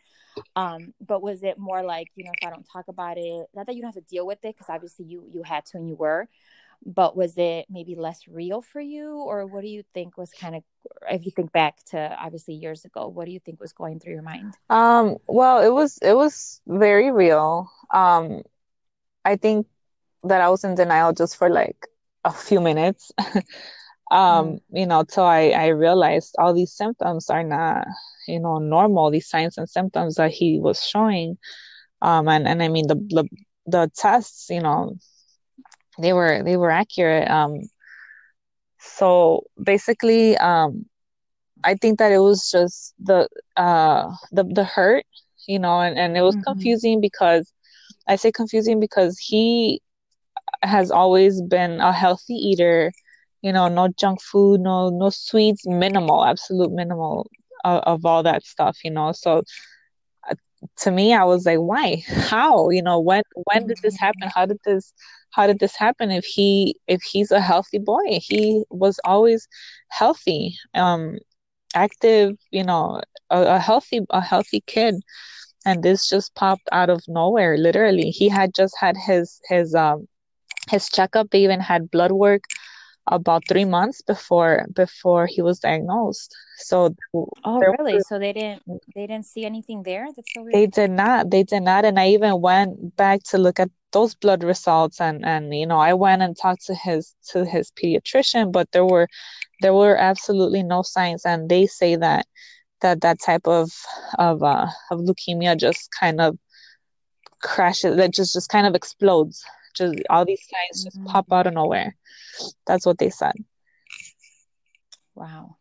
Um 0.55 0.93
but 1.05 1.21
was 1.21 1.43
it 1.43 1.57
more 1.57 1.83
like 1.83 2.07
you 2.15 2.23
know 2.23 2.31
if 2.39 2.47
i 2.47 2.49
don't 2.49 2.67
talk 2.71 2.87
about 2.87 3.17
it 3.17 3.47
not 3.53 3.65
that 3.65 3.75
you 3.75 3.81
don't 3.81 3.93
have 3.93 4.03
to 4.03 4.09
deal 4.09 4.25
with 4.25 4.39
it 4.43 4.55
because 4.55 4.69
obviously 4.69 5.05
you 5.05 5.25
you 5.33 5.43
had 5.43 5.65
to 5.67 5.77
and 5.77 5.87
you 5.87 5.95
were 5.95 6.29
but 6.85 7.15
was 7.15 7.37
it 7.37 7.65
maybe 7.69 7.95
less 7.95 8.27
real 8.27 8.61
for 8.61 8.81
you 8.81 9.17
or 9.17 9.45
what 9.45 9.61
do 9.61 9.67
you 9.67 9.83
think 9.93 10.17
was 10.17 10.33
kind 10.33 10.55
of 10.55 10.63
if 11.09 11.25
you 11.25 11.31
think 11.31 11.51
back 11.51 11.75
to 11.85 12.15
obviously 12.19 12.53
years 12.53 12.85
ago 12.85 13.07
what 13.07 13.25
do 13.25 13.31
you 13.31 13.39
think 13.39 13.59
was 13.59 13.73
going 13.73 13.99
through 13.99 14.13
your 14.13 14.21
mind 14.23 14.57
Um, 14.69 15.17
well, 15.27 15.61
it 15.61 15.73
was 15.73 15.97
it 16.01 16.13
was 16.13 16.61
very 16.67 17.11
real. 17.11 17.69
Um, 17.93 18.43
I 19.25 19.37
think 19.37 19.67
that 20.23 20.41
I 20.41 20.49
was 20.49 20.63
in 20.63 20.75
denial 20.75 21.13
just 21.13 21.37
for 21.37 21.49
like 21.49 21.87
a 22.25 22.33
few 22.33 22.61
minutes. 22.61 23.11
um, 24.11 24.59
Mm. 24.59 24.59
you 24.71 24.87
know, 24.87 25.03
till 25.03 25.23
I 25.25 25.49
I 25.51 25.67
realized 25.69 26.35
all 26.39 26.53
these 26.53 26.73
symptoms 26.73 27.29
are 27.29 27.43
not, 27.43 27.87
you 28.27 28.39
know, 28.39 28.59
normal, 28.59 29.11
these 29.11 29.29
signs 29.29 29.57
and 29.57 29.69
symptoms 29.69 30.15
that 30.15 30.31
he 30.31 30.59
was 30.59 30.83
showing. 30.85 31.37
Um, 32.01 32.27
and 32.29 32.47
and 32.47 32.63
I 32.63 32.69
mean 32.69 32.87
the 32.87 32.95
the 32.95 33.25
the 33.67 33.91
tests, 33.95 34.49
you 34.49 34.61
know, 34.61 34.95
they 35.99 36.13
were 36.13 36.43
they 36.43 36.57
were 36.57 36.71
accurate. 36.71 37.29
Um, 37.29 37.61
so 38.79 39.43
basically, 39.63 40.37
um, 40.37 40.85
I 41.63 41.75
think 41.75 41.99
that 41.99 42.11
it 42.11 42.19
was 42.19 42.49
just 42.51 42.93
the 42.99 43.27
uh 43.57 44.11
the 44.31 44.43
the 44.43 44.63
hurt, 44.63 45.05
you 45.47 45.59
know, 45.59 45.79
and 45.81 45.97
and 45.97 46.17
it 46.17 46.21
was 46.21 46.35
Mhm. 46.35 46.45
confusing 46.45 47.01
because 47.01 47.51
I 48.07 48.15
say 48.15 48.31
confusing 48.31 48.79
because 48.79 49.17
he 49.19 49.81
has 50.63 50.91
always 50.91 51.41
been 51.41 51.79
a 51.79 51.91
healthy 51.93 52.33
eater, 52.33 52.91
you 53.41 53.51
know, 53.53 53.67
no 53.67 53.89
junk 53.97 54.21
food, 54.21 54.61
no 54.61 54.89
no 54.89 55.09
sweets, 55.09 55.65
minimal, 55.67 56.23
absolute 56.25 56.71
minimal 56.71 57.29
of, 57.63 57.81
of 57.83 58.05
all 58.05 58.23
that 58.23 58.43
stuff, 58.43 58.77
you 58.83 58.91
know. 58.91 59.11
So 59.11 59.37
uh, 59.37 59.41
to 60.79 60.91
me, 60.91 61.13
I 61.13 61.23
was 61.23 61.45
like, 61.45 61.59
why? 61.59 62.03
How? 62.07 62.69
You 62.69 62.81
know, 62.83 62.99
when 62.99 63.23
when 63.45 63.67
did 63.67 63.77
this 63.83 63.97
happen? 63.97 64.29
How 64.33 64.45
did 64.45 64.59
this 64.65 64.93
how 65.31 65.47
did 65.47 65.59
this 65.59 65.75
happen 65.75 66.11
if 66.11 66.25
he 66.25 66.75
if 66.87 67.01
he's 67.03 67.31
a 67.31 67.41
healthy 67.41 67.79
boy? 67.79 68.19
He 68.21 68.63
was 68.69 68.99
always 69.05 69.47
healthy, 69.89 70.55
um 70.75 71.17
active, 71.75 72.37
you 72.51 72.63
know, 72.63 73.01
a, 73.29 73.41
a 73.55 73.59
healthy 73.59 74.01
a 74.09 74.21
healthy 74.21 74.61
kid. 74.67 74.95
And 75.65 75.83
this 75.83 76.07
just 76.09 76.35
popped 76.35 76.67
out 76.71 76.89
of 76.89 77.01
nowhere, 77.07 77.57
literally. 77.57 78.11
He 78.11 78.29
had 78.29 78.53
just 78.55 78.75
had 78.79 78.95
his 78.97 79.39
his 79.49 79.75
um 79.75 80.07
his 80.69 80.89
checkup. 80.89 81.29
They 81.31 81.43
even 81.43 81.59
had 81.61 81.91
blood 81.91 82.11
work 82.11 82.43
about 83.09 83.43
three 83.47 83.65
months 83.65 84.01
before 84.01 84.65
before 84.73 85.25
he 85.25 85.41
was 85.41 85.59
diagnosed. 85.59 86.33
So 86.57 86.95
oh 87.13 87.59
really 87.59 87.95
were- 87.95 88.01
so 88.07 88.19
they 88.19 88.33
didn't 88.33 88.63
they 88.95 89.07
didn't 89.07 89.25
see 89.25 89.45
anything 89.45 89.83
there 89.83 90.07
that's 90.15 90.33
so 90.33 90.41
weird 90.41 90.53
they 90.53 90.67
did 90.67 90.91
not. 90.91 91.29
They 91.29 91.43
did 91.43 91.61
not. 91.63 91.85
And 91.85 91.99
I 91.99 92.09
even 92.09 92.41
went 92.41 92.95
back 92.95 93.23
to 93.29 93.37
look 93.37 93.59
at 93.59 93.69
those 93.91 94.13
blood 94.15 94.43
results 94.43 95.01
and 95.01 95.25
and 95.25 95.53
you 95.53 95.65
know 95.65 95.79
I 95.79 95.93
went 95.93 96.21
and 96.21 96.37
talked 96.37 96.65
to 96.67 96.75
his 96.75 97.15
to 97.29 97.45
his 97.45 97.71
pediatrician, 97.71 98.51
but 98.51 98.71
there 98.71 98.85
were 98.85 99.07
there 99.61 99.73
were 99.73 99.97
absolutely 99.97 100.63
no 100.63 100.81
signs 100.83 101.25
and 101.25 101.49
they 101.49 101.65
say 101.65 101.95
that 101.95 102.25
that 102.81 103.01
that 103.01 103.19
type 103.19 103.47
of 103.47 103.71
of 104.17 104.41
uh 104.43 104.67
of 104.91 104.99
leukemia 104.99 105.57
just 105.57 105.89
kind 105.99 106.21
of 106.21 106.37
crashes 107.41 107.95
that 107.97 108.13
just 108.13 108.33
just 108.33 108.49
kind 108.49 108.67
of 108.67 108.75
explodes. 108.75 109.43
Just 109.79 109.95
all 110.09 110.25
these 110.25 110.47
signs 110.47 110.83
just 110.83 111.03
pop 111.05 111.31
out 111.31 111.47
of 111.47 111.53
nowhere. 111.53 111.95
That's 112.67 112.85
what 112.85 112.97
they 112.99 113.09
said. 113.09 113.33
Wow. 115.15 115.57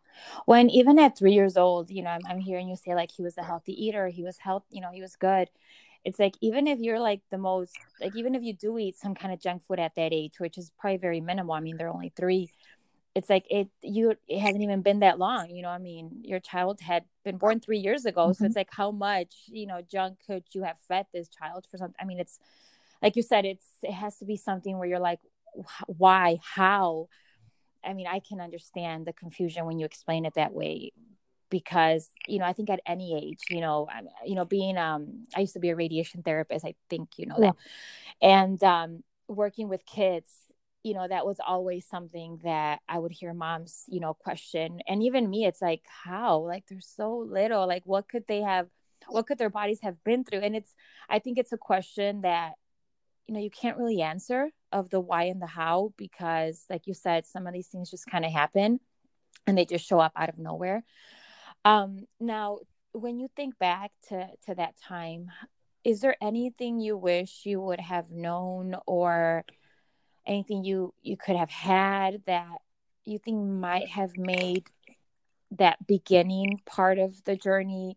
When 0.47 0.71
even 0.71 0.99
at 0.99 1.17
three 1.17 1.33
years 1.33 1.57
old, 1.57 1.91
you 1.91 2.03
know, 2.03 2.11
I'm, 2.11 2.27
I'm 2.27 2.39
hearing 2.41 2.69
you 2.69 2.77
say 2.77 2.95
like 2.95 3.11
he 3.13 3.23
was 3.23 3.39
a 3.39 3.43
healthy 3.45 3.73
eater, 3.87 4.09
he 4.09 4.23
was 4.25 4.39
health, 4.39 4.65
you 4.71 4.81
know, 4.81 4.91
he 4.93 5.01
was 5.03 5.17
good. 5.17 5.49
It's 6.05 6.19
like 6.19 6.35
even 6.41 6.67
if 6.67 6.79
you're 6.81 7.01
like 7.01 7.23
the 7.31 7.39
most, 7.39 7.77
like 8.01 8.15
even 8.15 8.35
if 8.35 8.43
you 8.43 8.53
do 8.53 8.79
eat 8.79 8.97
some 8.97 9.15
kind 9.15 9.33
of 9.33 9.41
junk 9.41 9.63
food 9.63 9.81
at 9.81 9.95
that 9.97 10.13
age, 10.13 10.39
which 10.39 10.59
is 10.59 10.71
probably 10.79 10.99
very 10.99 11.21
minimal. 11.21 11.55
I 11.55 11.61
mean, 11.61 11.77
they're 11.77 11.89
only 11.91 12.13
three. 12.17 12.51
It's 13.15 13.29
like 13.29 13.47
it 13.51 13.69
you 13.83 14.15
it 14.29 14.39
hasn't 14.41 14.63
even 14.63 14.83
been 14.83 15.01
that 15.01 15.19
long, 15.19 15.51
you 15.51 15.63
know. 15.63 15.71
I 15.71 15.79
mean, 15.79 16.21
your 16.23 16.41
child 16.41 16.81
had 16.81 17.05
been 17.25 17.37
born 17.37 17.59
three 17.61 17.79
years 17.79 18.07
ago, 18.07 18.33
so 18.33 18.45
Mhm. 18.45 18.47
it's 18.47 18.57
like 18.57 18.69
how 18.71 18.93
much 18.93 19.35
you 19.49 19.67
know 19.67 19.83
junk 19.83 20.19
could 20.27 20.45
you 20.53 20.63
have 20.63 20.79
fed 20.87 21.07
this 21.13 21.29
child 21.29 21.67
for 21.69 21.79
something? 21.79 21.97
I 22.01 22.05
mean, 22.05 22.21
it's 22.21 22.39
like 23.03 23.17
you 23.17 23.23
said, 23.23 23.45
it's 23.45 23.67
it 23.83 23.93
has 23.93 24.19
to 24.19 24.25
be 24.25 24.37
something 24.37 24.79
where 24.79 24.89
you're 24.89 24.99
like, 24.99 25.21
wh- 25.55 25.83
why, 25.89 26.39
how? 26.43 27.09
I 27.85 27.95
mean, 27.95 28.07
I 28.07 28.21
can 28.21 28.41
understand 28.41 29.07
the 29.07 29.13
confusion 29.13 29.67
when 29.67 29.79
you 29.79 29.87
explain 29.87 30.25
it 30.25 30.35
that 30.35 30.53
way 30.53 30.93
because, 31.51 32.11
you 32.27 32.39
know, 32.39 32.45
I 32.45 32.53
think 32.53 32.71
at 32.71 32.81
any 32.87 33.17
age, 33.17 33.41
you 33.51 33.61
know, 33.61 33.89
I'm, 33.93 34.09
you 34.27 34.35
know, 34.35 34.45
being 34.45 34.77
um 34.79 35.27
I 35.37 35.41
used 35.41 35.55
to 35.55 35.61
be 35.61 35.71
a 35.71 35.77
radiation 35.77 36.23
therapist, 36.23 36.65
I 36.65 36.75
think 36.91 37.11
you 37.19 37.27
know 37.27 37.37
Yeah. 37.39 37.53
that. 37.53 37.57
And 38.21 38.63
um 38.65 39.03
working 39.29 39.69
with 39.69 39.87
kids, 39.87 40.31
you 40.83 40.95
know, 40.95 41.07
that 41.09 41.27
was 41.27 41.39
always 41.47 41.87
something 41.87 42.41
that 42.45 42.81
I 42.89 42.99
would 42.99 43.13
hear 43.13 43.35
moms, 43.35 43.85
you 43.89 44.01
know, 44.01 44.15
question. 44.15 44.81
And 44.89 45.03
even 45.03 45.29
me, 45.31 45.45
it's 45.47 45.63
like, 45.63 45.83
how? 46.05 46.39
Like 46.41 46.65
they're 46.69 46.81
so 46.81 47.19
little. 47.19 47.67
Like 47.67 47.83
what 47.85 48.09
could 48.09 48.25
they 48.29 48.43
have 48.43 48.69
what 49.09 49.27
could 49.27 49.39
their 49.39 49.51
bodies 49.51 49.81
have 49.83 50.03
been 50.05 50.25
through? 50.25 50.41
And 50.41 50.57
it's 50.57 50.75
I 51.09 51.19
think 51.19 51.39
it's 51.39 51.53
a 51.53 51.59
question 51.59 52.23
that 52.23 52.55
you 53.29 53.35
know 53.35 53.41
you 53.41 53.51
can't 53.51 53.77
really 53.77 54.01
answer 54.01 54.49
of 54.73 54.91
the 54.91 55.01
why 55.01 55.25
and 55.25 55.41
the 55.41 55.47
how 55.47 55.93
because 55.97 56.65
like 56.69 56.87
you 56.87 56.95
said 56.95 57.27
some 57.27 57.47
of 57.47 57.53
these 57.53 57.69
things 57.69 57.91
just 57.91 58.07
kind 58.07 58.25
of 58.25 58.33
happen 58.33 58.81
and 59.47 59.57
they 59.57 59.65
just 59.65 59.87
show 59.87 60.01
up 60.01 60.13
out 60.17 60.29
of 60.29 60.39
nowhere. 60.39 60.83
Um 61.65 62.07
now 62.19 62.59
when 62.93 63.19
you 63.19 63.29
think 63.37 63.59
back 63.59 63.93
to 64.09 64.27
to 64.47 64.55
that 64.55 64.75
time 64.81 65.31
is 65.85 66.01
there 66.01 66.17
anything 66.21 66.81
you 66.81 66.97
wish 66.97 67.43
you 67.45 67.61
would 67.61 67.81
have 67.81 68.11
known 68.11 68.75
or 68.87 69.45
anything 70.27 70.65
you 70.65 70.93
you 71.03 71.17
could 71.17 71.37
have 71.37 71.51
had 71.51 72.23
that 72.27 72.59
you 73.05 73.19
think 73.19 73.47
might 73.47 73.89
have 73.89 74.17
made 74.17 74.65
that 75.53 75.87
beginning 75.87 76.61
part 76.67 76.99
of 76.99 77.23
the 77.25 77.37
journey 77.37 77.97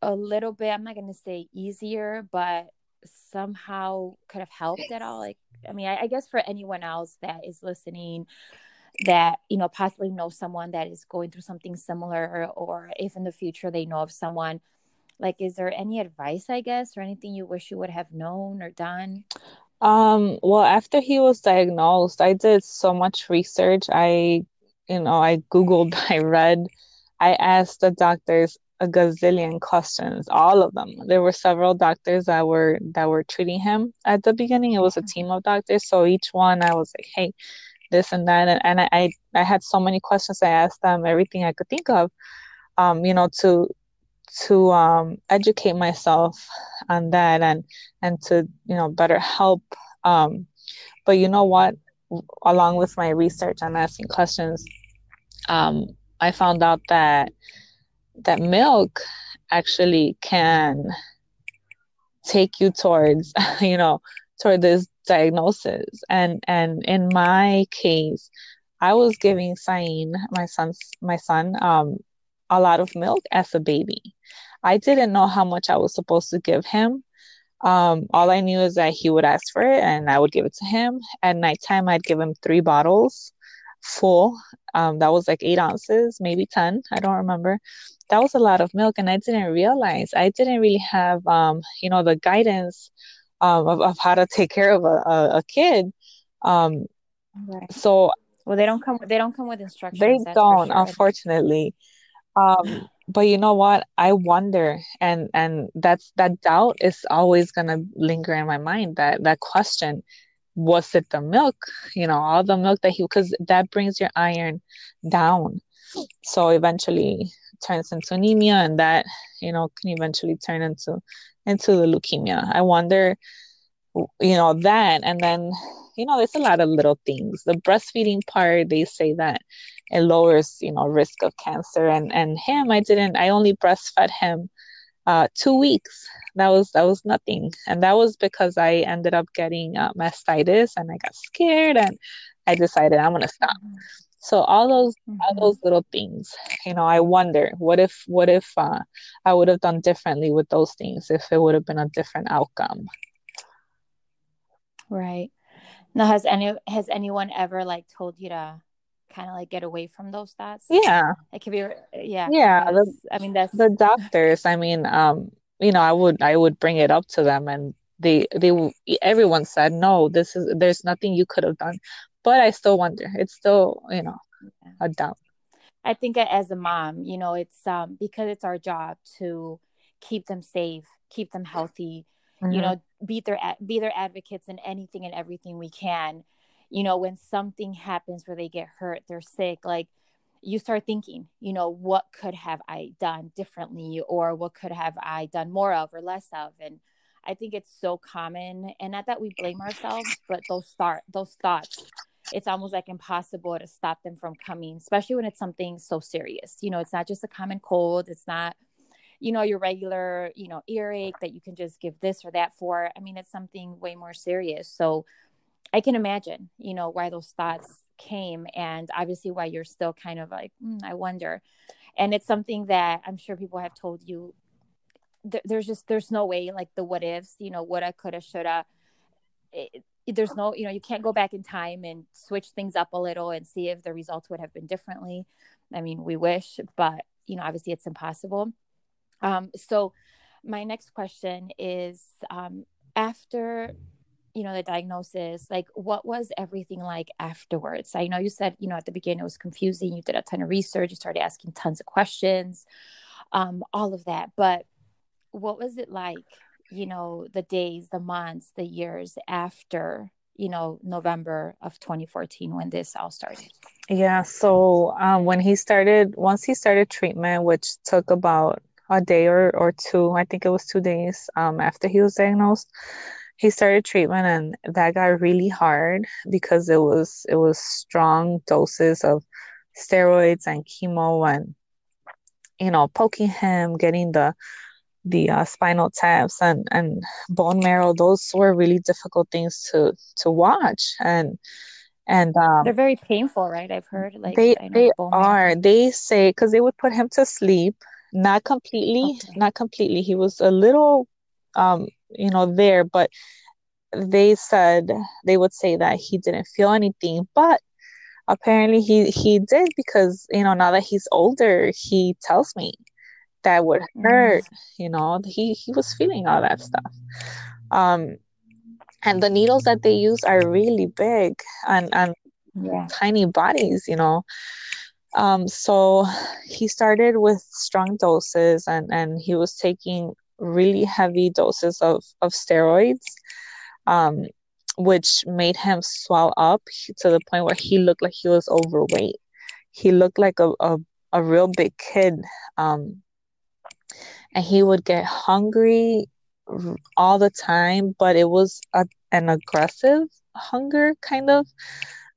a 0.00 0.14
little 0.14 0.52
bit 0.52 0.70
i'm 0.70 0.84
not 0.84 0.94
going 0.94 1.06
to 1.06 1.14
say 1.14 1.46
easier 1.52 2.26
but 2.30 2.68
somehow 3.04 4.14
could 4.28 4.40
have 4.40 4.50
helped 4.50 4.90
at 4.92 5.02
all? 5.02 5.18
Like 5.18 5.38
i 5.68 5.72
mean 5.72 5.88
I, 5.88 6.02
I 6.02 6.06
guess 6.06 6.28
for 6.28 6.40
anyone 6.46 6.82
else 6.82 7.16
that 7.22 7.40
is 7.46 7.62
listening 7.62 8.26
that 9.04 9.38
you 9.48 9.56
know 9.58 9.68
possibly 9.68 10.10
know 10.10 10.28
someone 10.28 10.72
that 10.72 10.86
is 10.88 11.04
going 11.04 11.30
through 11.30 11.42
something 11.42 11.76
similar 11.76 12.46
or, 12.54 12.90
if 12.96 13.16
in 13.16 13.24
the 13.24 13.32
future 13.32 13.70
they 13.70 13.84
know 13.84 13.98
of 13.98 14.10
someone 14.10 14.60
like 15.18 15.36
is 15.40 15.56
there 15.56 15.72
any 15.72 16.00
advice 16.00 16.46
i 16.48 16.60
guess 16.60 16.96
or 16.96 17.00
anything 17.00 17.34
you 17.34 17.46
wish 17.46 17.70
you 17.70 17.78
would 17.78 17.90
have 17.90 18.12
known 18.12 18.62
or 18.62 18.70
done? 18.70 19.24
Um 19.80 20.38
well 20.42 20.62
after 20.64 21.00
he 21.00 21.20
was 21.20 21.40
diagnosed 21.40 22.20
i 22.20 22.32
did 22.32 22.64
so 22.64 22.92
much 22.92 23.28
research. 23.30 23.84
I 23.90 24.44
you 24.88 25.00
know 25.00 25.14
i 25.14 25.38
googled 25.52 25.94
i 26.10 26.18
read 26.18 26.66
i 27.20 27.34
asked 27.34 27.80
the 27.80 27.90
doctors 27.90 28.58
a 28.80 28.86
gazillion 28.86 29.60
questions 29.60 30.28
all 30.30 30.62
of 30.62 30.72
them. 30.74 30.94
There 31.06 31.22
were 31.22 31.32
several 31.32 31.74
doctors 31.74 32.26
that 32.26 32.46
were 32.46 32.78
that 32.94 33.08
were 33.08 33.24
treating 33.24 33.60
him. 33.60 33.92
At 34.04 34.22
the 34.22 34.32
beginning 34.32 34.72
it 34.72 34.80
was 34.80 34.96
a 34.96 35.02
team 35.02 35.30
of 35.30 35.42
doctors 35.42 35.88
so 35.88 36.06
each 36.06 36.28
one 36.32 36.62
i 36.62 36.74
was 36.74 36.92
like 36.96 37.08
hey 37.14 37.32
this 37.90 38.12
and 38.12 38.28
that 38.28 38.48
and, 38.48 38.60
and 38.64 38.80
I, 38.92 39.10
I 39.34 39.42
had 39.42 39.62
so 39.62 39.80
many 39.80 40.00
questions. 40.00 40.42
I 40.42 40.50
asked 40.50 40.82
them 40.82 41.06
everything 41.06 41.44
i 41.44 41.52
could 41.52 41.68
think 41.68 41.88
of 41.88 42.10
um 42.76 43.04
you 43.04 43.14
know 43.14 43.28
to 43.40 43.68
to 44.46 44.70
um 44.72 45.16
educate 45.30 45.74
myself 45.74 46.48
on 46.88 47.10
that 47.10 47.40
and 47.42 47.64
and 48.02 48.20
to 48.22 48.46
you 48.66 48.76
know 48.76 48.88
better 48.90 49.18
help 49.18 49.62
um 50.04 50.46
but 51.04 51.18
you 51.18 51.28
know 51.28 51.44
what? 51.44 51.74
Along 52.44 52.76
with 52.76 52.96
my 52.98 53.08
research 53.08 53.58
and 53.62 53.76
asking 53.76 54.08
questions 54.08 54.64
um 55.48 55.86
i 56.20 56.30
found 56.30 56.62
out 56.62 56.80
that 56.88 57.32
that 58.24 58.40
milk 58.40 59.00
actually 59.50 60.16
can 60.20 60.84
take 62.24 62.60
you 62.60 62.70
towards 62.70 63.32
you 63.60 63.76
know 63.76 64.00
toward 64.40 64.62
this 64.62 64.86
diagnosis. 65.06 66.02
And 66.08 66.42
and 66.46 66.84
in 66.84 67.08
my 67.12 67.66
case 67.70 68.30
i 68.80 68.94
was 68.94 69.16
giving 69.18 69.56
Sain, 69.56 70.12
my 70.30 70.46
son's 70.46 70.78
my 71.02 71.16
son 71.16 71.54
um 71.62 71.96
a 72.50 72.60
lot 72.60 72.80
of 72.80 72.94
milk 72.94 73.22
as 73.32 73.54
a 73.54 73.60
baby. 73.60 74.00
I 74.62 74.78
didn't 74.78 75.12
know 75.12 75.26
how 75.26 75.44
much 75.44 75.70
i 75.70 75.76
was 75.76 75.94
supposed 75.94 76.30
to 76.30 76.40
give 76.40 76.64
him. 76.66 77.04
Um, 77.62 78.06
all 78.12 78.30
i 78.30 78.40
knew 78.40 78.60
is 78.60 78.74
that 78.74 78.92
he 78.92 79.10
would 79.10 79.24
ask 79.24 79.52
for 79.52 79.62
it 79.62 79.82
and 79.82 80.10
i 80.10 80.18
would 80.18 80.32
give 80.32 80.46
it 80.46 80.54
to 80.54 80.64
him. 80.66 81.00
At 81.22 81.36
nighttime 81.36 81.88
i'd 81.88 82.04
give 82.04 82.20
him 82.20 82.34
three 82.42 82.60
bottles 82.60 83.32
full. 83.82 84.38
Um, 84.74 84.98
that 84.98 85.12
was 85.12 85.26
like 85.26 85.42
eight 85.42 85.58
ounces 85.58 86.18
maybe 86.20 86.46
10 86.46 86.82
i 86.92 87.00
don't 87.00 87.16
remember. 87.16 87.58
That 88.10 88.22
was 88.22 88.34
a 88.34 88.38
lot 88.38 88.60
of 88.60 88.72
milk 88.74 88.94
and 88.98 89.10
i 89.10 89.18
didn't 89.18 89.52
realize 89.52 90.10
i 90.16 90.30
didn't 90.30 90.60
really 90.60 90.82
have 90.90 91.26
um, 91.26 91.60
you 91.82 91.90
know 91.90 92.02
the 92.02 92.16
guidance 92.16 92.90
um, 93.40 93.68
of, 93.68 93.80
of 93.80 93.96
how 93.98 94.14
to 94.14 94.26
take 94.26 94.50
care 94.50 94.72
of 94.72 94.84
a, 94.84 94.86
a, 94.86 95.38
a 95.38 95.42
kid. 95.42 95.92
Um, 96.42 96.86
right. 97.46 97.72
so 97.72 98.10
well 98.44 98.56
they 98.56 98.66
don't 98.66 98.82
come 98.82 98.98
they 99.06 99.18
don't 99.18 99.36
come 99.36 99.48
with 99.48 99.60
instructions 99.60 100.00
they 100.00 100.32
don't 100.32 100.68
sure. 100.68 100.76
unfortunately. 100.76 101.74
Um, 102.36 102.88
but 103.08 103.22
you 103.22 103.38
know 103.38 103.54
what? 103.54 103.86
I 103.96 104.12
wonder 104.12 104.78
and 105.00 105.28
and 105.34 105.70
that's 105.74 106.12
that 106.16 106.40
doubt 106.40 106.76
is 106.80 107.04
always 107.10 107.52
gonna 107.52 107.78
linger 107.94 108.34
in 108.34 108.46
my 108.46 108.58
mind 108.58 108.96
that 108.96 109.24
that 109.24 109.40
question 109.40 110.02
was 110.58 110.94
it 110.94 111.08
the 111.10 111.20
milk? 111.20 111.56
You 111.94 112.06
know 112.06 112.18
all 112.18 112.44
the 112.44 112.56
milk 112.56 112.80
that 112.82 112.92
he 112.92 113.04
because 113.04 113.34
that 113.46 113.70
brings 113.70 114.00
your 114.00 114.10
iron 114.16 114.60
down. 115.08 115.60
So 116.24 116.48
eventually 116.48 117.30
turns 117.66 117.92
into 117.92 118.14
anemia 118.14 118.54
and 118.54 118.78
that 118.78 119.06
you 119.40 119.52
know 119.52 119.70
can 119.80 119.90
eventually 119.90 120.36
turn 120.36 120.62
into 120.62 120.98
into 121.46 121.72
the 121.76 121.86
leukemia. 121.86 122.50
I 122.54 122.62
wonder 122.62 123.16
you 124.20 124.36
know 124.36 124.54
that 124.54 125.00
and 125.04 125.20
then 125.20 125.50
you 125.96 126.06
know 126.06 126.16
there's 126.16 126.34
a 126.34 126.40
lot 126.40 126.60
of 126.60 126.68
little 126.68 126.98
things. 127.06 127.42
The 127.44 127.54
breastfeeding 127.54 128.26
part 128.26 128.68
they 128.68 128.84
say 128.84 129.14
that 129.14 129.42
it 129.90 130.00
lowers 130.00 130.58
you 130.60 130.72
know 130.72 130.86
risk 130.86 131.22
of 131.22 131.36
cancer 131.36 131.88
and 131.88 132.12
and 132.12 132.38
him. 132.38 132.70
I 132.70 132.80
didn't 132.80 133.16
i 133.16 133.28
only 133.28 133.54
breastfed 133.54 134.10
him 134.20 134.50
uh, 135.08 135.26
two 135.34 135.58
weeks. 135.58 136.06
That 136.36 136.48
was 136.48 136.70
that 136.72 136.82
was 136.82 137.02
nothing. 137.04 137.50
And 137.66 137.82
that 137.82 137.96
was 137.96 138.16
because 138.16 138.58
i 138.58 138.74
ended 138.94 139.14
up 139.14 139.26
getting 139.34 139.76
uh, 139.76 139.92
mastitis 139.94 140.72
and 140.76 140.90
i 140.92 140.96
got 140.98 141.14
scared 141.14 141.76
and 141.78 141.98
i 142.46 142.54
decided 142.54 142.98
i'm 142.98 143.12
gonna 143.12 143.26
stop. 143.26 143.56
So 144.20 144.40
all 144.40 144.68
those 144.68 144.94
mm-hmm. 145.08 145.20
all 145.22 145.34
those 145.34 145.58
little 145.64 145.86
things 145.90 146.34
you 146.66 146.74
know 146.74 146.84
i 146.84 147.00
wonder 147.00 147.52
what 147.58 147.78
if 147.80 148.02
what 148.06 148.28
if 148.28 148.52
uh, 148.56 148.80
i 149.24 149.32
would 149.32 149.48
have 149.48 149.60
done 149.60 149.80
differently 149.80 150.30
with 150.30 150.48
those 150.50 150.74
things 150.74 151.10
if 151.10 151.24
it 151.32 151.40
would 151.40 151.54
have 151.54 151.64
been 151.64 151.78
a 151.78 151.88
different 151.88 152.30
outcome? 152.30 152.86
Right. 154.90 155.30
Now 155.94 156.06
has 156.06 156.26
any 156.26 156.52
has 156.68 156.88
anyone 156.90 157.30
ever 157.34 157.64
like 157.64 157.86
told 157.96 158.16
you 158.18 158.28
to 158.28 158.60
kind 159.18 159.30
of 159.30 159.34
like 159.34 159.50
get 159.50 159.64
away 159.64 159.86
from 159.86 160.10
those 160.12 160.32
thoughts 160.32 160.64
yeah 160.70 161.12
it 161.32 161.42
could 161.42 161.50
be 161.50 161.64
yeah 161.94 162.28
yeah 162.30 162.70
the, 162.70 162.94
i 163.10 163.18
mean 163.18 163.32
that's 163.32 163.52
the 163.52 163.74
doctors 163.76 164.46
i 164.46 164.54
mean 164.54 164.86
um 164.86 165.30
you 165.58 165.72
know 165.72 165.80
i 165.80 165.92
would 165.92 166.22
i 166.22 166.36
would 166.36 166.58
bring 166.60 166.76
it 166.76 166.90
up 166.90 167.06
to 167.06 167.22
them 167.24 167.48
and 167.48 167.74
they 167.98 168.26
they 168.36 168.72
everyone 169.02 169.44
said 169.44 169.72
no 169.72 170.08
this 170.08 170.36
is 170.36 170.54
there's 170.56 170.84
nothing 170.84 171.14
you 171.14 171.26
could 171.26 171.42
have 171.42 171.58
done 171.58 171.78
but 172.22 172.40
i 172.40 172.50
still 172.50 172.78
wonder 172.78 173.10
it's 173.16 173.34
still 173.34 173.82
you 173.90 174.02
know 174.02 174.16
yeah. 174.42 174.72
a 174.80 174.88
doubt 174.88 175.18
i 175.84 175.94
think 175.94 176.16
as 176.16 176.50
a 176.50 176.56
mom 176.56 177.02
you 177.02 177.18
know 177.18 177.34
it's 177.34 177.66
um 177.66 177.96
because 177.98 178.28
it's 178.28 178.44
our 178.44 178.58
job 178.58 178.96
to 179.18 179.58
keep 180.00 180.26
them 180.26 180.42
safe 180.42 180.84
keep 181.10 181.32
them 181.32 181.44
healthy 181.44 182.06
mm-hmm. 182.40 182.52
you 182.52 182.62
know 182.62 182.80
be 183.04 183.20
their 183.20 183.38
be 183.64 183.80
their 183.80 183.92
advocates 183.96 184.48
in 184.48 184.58
anything 184.60 185.04
and 185.04 185.14
everything 185.14 185.58
we 185.58 185.70
can 185.70 186.22
you 186.70 186.82
know 186.82 186.96
when 186.96 187.16
something 187.16 187.74
happens 187.74 188.24
where 188.26 188.36
they 188.36 188.48
get 188.48 188.68
hurt 188.78 189.02
they're 189.08 189.20
sick 189.20 189.60
like 189.64 189.88
you 190.42 190.58
start 190.58 190.84
thinking 190.86 191.28
you 191.40 191.52
know 191.52 191.68
what 191.68 192.06
could 192.18 192.34
have 192.34 192.60
i 192.68 192.92
done 193.00 193.30
differently 193.36 194.02
or 194.08 194.34
what 194.34 194.54
could 194.54 194.72
have 194.72 194.94
i 195.02 195.26
done 195.26 195.50
more 195.50 195.72
of 195.74 195.92
or 195.92 196.00
less 196.00 196.28
of? 196.32 196.52
And 196.60 196.78
i 197.24 197.34
think 197.34 197.54
it's 197.54 197.74
so 197.80 197.98
common 197.98 198.72
and 198.80 198.92
not 198.92 199.06
that 199.06 199.20
we 199.20 199.34
blame 199.38 199.60
ourselves 199.60 200.08
but 200.28 200.40
those 200.48 200.66
start 200.68 201.02
those 201.12 201.36
thoughts 201.42 201.90
it's 202.32 202.46
almost 202.46 202.74
like 202.74 202.88
impossible 202.88 203.58
to 203.58 203.66
stop 203.66 204.02
them 204.02 204.16
from 204.16 204.34
coming 204.46 204.76
especially 204.76 205.16
when 205.16 205.24
it's 205.24 205.38
something 205.38 205.78
so 205.78 205.98
serious. 206.00 206.58
You 206.60 206.70
know 206.70 206.78
it's 206.78 206.92
not 206.92 207.08
just 207.08 207.24
a 207.24 207.28
common 207.28 207.60
cold 207.60 208.08
it's 208.08 208.26
not 208.26 208.54
you 209.20 209.32
know 209.32 209.42
your 209.42 209.58
regular 209.58 210.30
you 210.36 210.48
know 210.48 210.62
earache 210.68 211.18
that 211.20 211.32
you 211.32 211.40
can 211.40 211.56
just 211.56 211.80
give 211.80 211.98
this 212.00 212.24
or 212.24 212.30
that 212.32 212.54
for. 212.56 212.90
I 212.96 213.00
mean 213.00 213.16
it's 213.16 213.32
something 213.32 213.80
way 213.80 213.94
more 213.96 214.14
serious. 214.14 214.68
So 214.68 215.04
i 215.72 215.80
can 215.80 215.94
imagine 215.94 216.50
you 216.58 216.74
know 216.74 216.88
why 216.88 217.10
those 217.10 217.32
thoughts 217.36 217.78
came 217.98 218.46
and 218.54 218.88
obviously 218.96 219.30
why 219.30 219.44
you're 219.44 219.64
still 219.64 219.92
kind 219.92 220.18
of 220.18 220.30
like 220.30 220.52
mm, 220.64 220.78
i 220.84 220.94
wonder. 220.94 221.42
And 221.96 222.14
it's 222.14 222.26
something 222.26 222.66
that 222.66 223.02
i'm 223.06 223.16
sure 223.16 223.36
people 223.36 223.58
have 223.58 223.74
told 223.74 224.02
you. 224.04 224.34
Th- 225.30 225.42
there's 225.44 225.66
just 225.66 225.88
there's 225.88 226.10
no 226.10 226.24
way 226.24 226.50
like 226.54 226.68
the 226.76 226.84
what 226.84 227.02
ifs 227.02 227.34
you 227.38 227.50
know 227.50 227.62
woulda 227.62 227.92
coulda 227.92 228.20
shoulda. 228.20 228.64
There's 230.06 230.34
no 230.36 230.54
you 230.54 230.64
know 230.64 230.70
you 230.70 230.80
can't 230.80 231.02
go 231.02 231.12
back 231.12 231.34
in 231.34 231.42
time 231.42 231.84
and 231.84 232.04
switch 232.12 232.48
things 232.50 232.76
up 232.76 232.90
a 232.92 233.00
little 233.00 233.30
and 233.30 233.46
see 233.46 233.68
if 233.68 233.82
the 233.82 233.92
results 233.92 234.30
would 234.30 234.40
have 234.40 234.54
been 234.54 234.66
differently. 234.66 235.26
I 235.74 235.80
mean 235.80 236.04
we 236.04 236.16
wish 236.16 236.60
but 236.76 237.00
you 237.26 237.36
know 237.36 237.42
obviously 237.42 237.72
it's 237.72 237.86
impossible. 237.86 238.52
Um, 239.20 239.50
so 239.56 239.92
my 240.44 240.62
next 240.62 240.94
question 240.94 241.50
is 241.58 242.00
um, 242.30 242.64
after 242.94 243.74
you 244.38 244.44
know 244.44 244.54
the 244.54 244.62
diagnosis 244.62 245.50
like 245.50 245.66
what 245.74 246.06
was 246.06 246.30
everything 246.38 246.78
like 246.78 247.08
afterwards? 247.18 247.96
I 247.96 248.06
know 248.06 248.18
you 248.18 248.30
said 248.30 248.54
you 248.60 248.68
know 248.68 248.76
at 248.76 248.84
the 248.84 248.92
beginning 248.92 249.18
it 249.18 249.24
was 249.24 249.36
confusing 249.36 249.92
you 249.92 250.02
did 250.02 250.14
a 250.14 250.22
ton 250.22 250.42
of 250.42 250.48
research 250.48 250.90
you 250.90 250.96
started 250.96 251.22
asking 251.22 251.52
tons 251.52 251.80
of 251.80 251.86
questions 251.86 252.64
um, 253.32 253.64
all 253.72 253.94
of 253.94 254.04
that 254.04 254.30
but 254.36 254.64
what 255.32 255.58
was 255.58 255.76
it 255.76 255.90
like 255.90 256.24
you 256.70 256.86
know 256.86 257.26
the 257.34 257.42
days 257.42 257.88
the 257.90 257.98
months 257.98 258.52
the 258.54 258.64
years 258.64 259.18
after 259.26 260.08
you 260.36 260.48
know 260.48 260.78
november 260.84 261.56
of 261.60 261.80
2014 261.80 262.54
when 262.54 262.70
this 262.70 262.94
all 262.94 263.10
started? 263.10 263.50
Yeah 263.90 264.22
so 264.22 264.94
um, 265.00 265.24
when 265.24 265.40
he 265.40 265.56
started 265.56 266.14
once 266.16 266.44
he 266.44 266.54
started 266.54 266.88
treatment 266.88 267.42
which 267.42 267.82
took 267.82 268.12
about 268.12 268.62
a 268.90 269.00
day 269.00 269.26
or, 269.26 269.50
or 269.54 269.72
two, 269.72 270.12
I 270.12 270.24
think 270.24 270.44
it 270.44 270.50
was 270.50 270.64
two 270.64 270.80
days 270.80 271.28
um, 271.36 271.60
after 271.60 271.88
he 271.88 272.00
was 272.00 272.14
diagnosed, 272.14 272.70
he 273.38 273.50
started 273.50 273.84
treatment 273.84 274.26
and 274.26 274.74
that 274.74 274.94
got 274.94 275.20
really 275.20 275.48
hard 275.48 276.04
because 276.30 276.68
it 276.68 276.78
was 276.78 277.24
it 277.28 277.36
was 277.36 277.58
strong 277.58 278.40
doses 278.46 279.02
of 279.04 279.24
steroids 279.76 280.46
and 280.46 280.66
chemo 280.66 281.28
and 281.28 281.54
you 282.58 282.70
know 282.70 282.88
poking 282.88 283.28
him 283.28 283.76
getting 283.76 284.12
the 284.12 284.34
the 285.04 285.30
uh, 285.30 285.44
spinal 285.44 285.90
taps 285.90 286.40
and 286.42 286.66
and 286.70 287.02
bone 287.28 287.60
marrow. 287.60 287.94
Those 287.94 288.30
were 288.34 288.54
really 288.54 288.78
difficult 288.80 289.28
things 289.30 289.66
to 289.70 289.94
to 290.18 290.30
watch. 290.30 290.94
And 291.00 291.38
and 292.06 292.36
um, 292.36 292.64
they're 292.64 292.72
very 292.72 292.96
painful 292.96 293.48
right? 293.48 293.70
I've 293.70 293.86
heard 293.86 294.14
like 294.14 294.36
they 294.36 294.56
they 294.72 294.90
are. 294.98 295.54
They 295.54 295.90
say 295.90 296.30
because 296.30 296.52
they 296.52 296.60
would 296.60 296.76
put 296.76 296.92
him 296.92 297.08
to 297.12 297.24
sleep 297.24 297.76
not 298.12 298.44
completely 298.44 299.18
okay. 299.22 299.38
not 299.38 299.54
completely. 299.54 300.02
He 300.02 300.14
was 300.14 300.40
a 300.40 300.50
little 300.50 301.06
um 301.56 301.86
you 302.10 302.30
know 302.30 302.46
there 302.46 302.84
but 302.84 303.10
they 303.96 304.34
said 304.34 304.90
they 305.24 305.36
would 305.36 305.52
say 305.52 305.76
that 305.76 305.96
he 305.96 306.18
didn't 306.18 306.46
feel 306.54 306.72
anything 306.72 307.26
but 307.34 307.60
apparently 308.28 308.80
he 308.80 309.10
he 309.10 309.38
did 309.38 309.68
because 309.76 310.26
you 310.30 310.44
know 310.44 310.54
now 310.54 310.70
that 310.70 310.82
he's 310.82 311.08
older 311.12 311.72
he 311.74 312.14
tells 312.22 312.54
me 312.56 312.72
that 313.42 313.64
would 313.64 313.82
hurt 314.02 314.44
mm. 314.44 314.58
you 314.78 314.90
know 314.90 315.20
he 315.24 315.54
he 315.54 315.72
was 315.72 315.94
feeling 315.94 316.26
all 316.26 316.42
that 316.42 316.60
stuff 316.60 316.92
um 317.70 318.16
and 319.02 319.22
the 319.22 319.30
needles 319.30 319.62
that 319.62 319.82
they 319.82 319.94
use 319.94 320.22
are 320.24 320.48
really 320.48 320.86
big 320.86 321.34
and 321.66 321.88
and 321.94 322.14
yeah. 322.54 322.86
tiny 322.90 323.24
bodies 323.24 323.84
you 323.88 323.96
know 323.96 324.22
um 325.16 325.48
so 325.48 326.04
he 326.46 326.68
started 326.68 327.16
with 327.16 327.40
strong 327.50 327.96
doses 327.98 328.66
and 328.66 328.88
and 328.92 329.18
he 329.22 329.34
was 329.34 329.56
taking 329.56 330.12
really 330.38 330.84
heavy 330.84 331.30
doses 331.30 331.80
of 331.80 332.04
of 332.22 332.32
steroids 332.32 333.04
um 333.86 334.24
which 334.76 335.24
made 335.26 335.56
him 335.56 335.80
swell 335.82 336.32
up 336.36 336.62
to 336.98 337.10
the 337.10 337.20
point 337.30 337.44
where 337.44 337.56
he 337.58 337.78
looked 337.78 338.02
like 338.02 338.12
he 338.14 338.28
was 338.28 338.48
overweight. 338.48 339.16
He 339.70 339.90
looked 339.90 340.18
like 340.18 340.38
a, 340.40 340.52
a, 340.60 340.76
a 341.12 341.22
real 341.22 341.48
big 341.48 341.76
kid. 341.76 342.14
Um, 342.56 343.02
and 344.34 344.44
he 344.44 344.62
would 344.62 344.84
get 344.84 345.04
hungry 345.04 346.06
all 346.96 347.18
the 347.18 347.30
time, 347.30 347.94
but 347.98 348.16
it 348.16 348.28
was 348.30 348.60
a, 348.74 348.84
an 349.12 349.28
aggressive 349.28 350.08
hunger 350.36 350.94
kind 351.02 351.30
of 351.30 351.46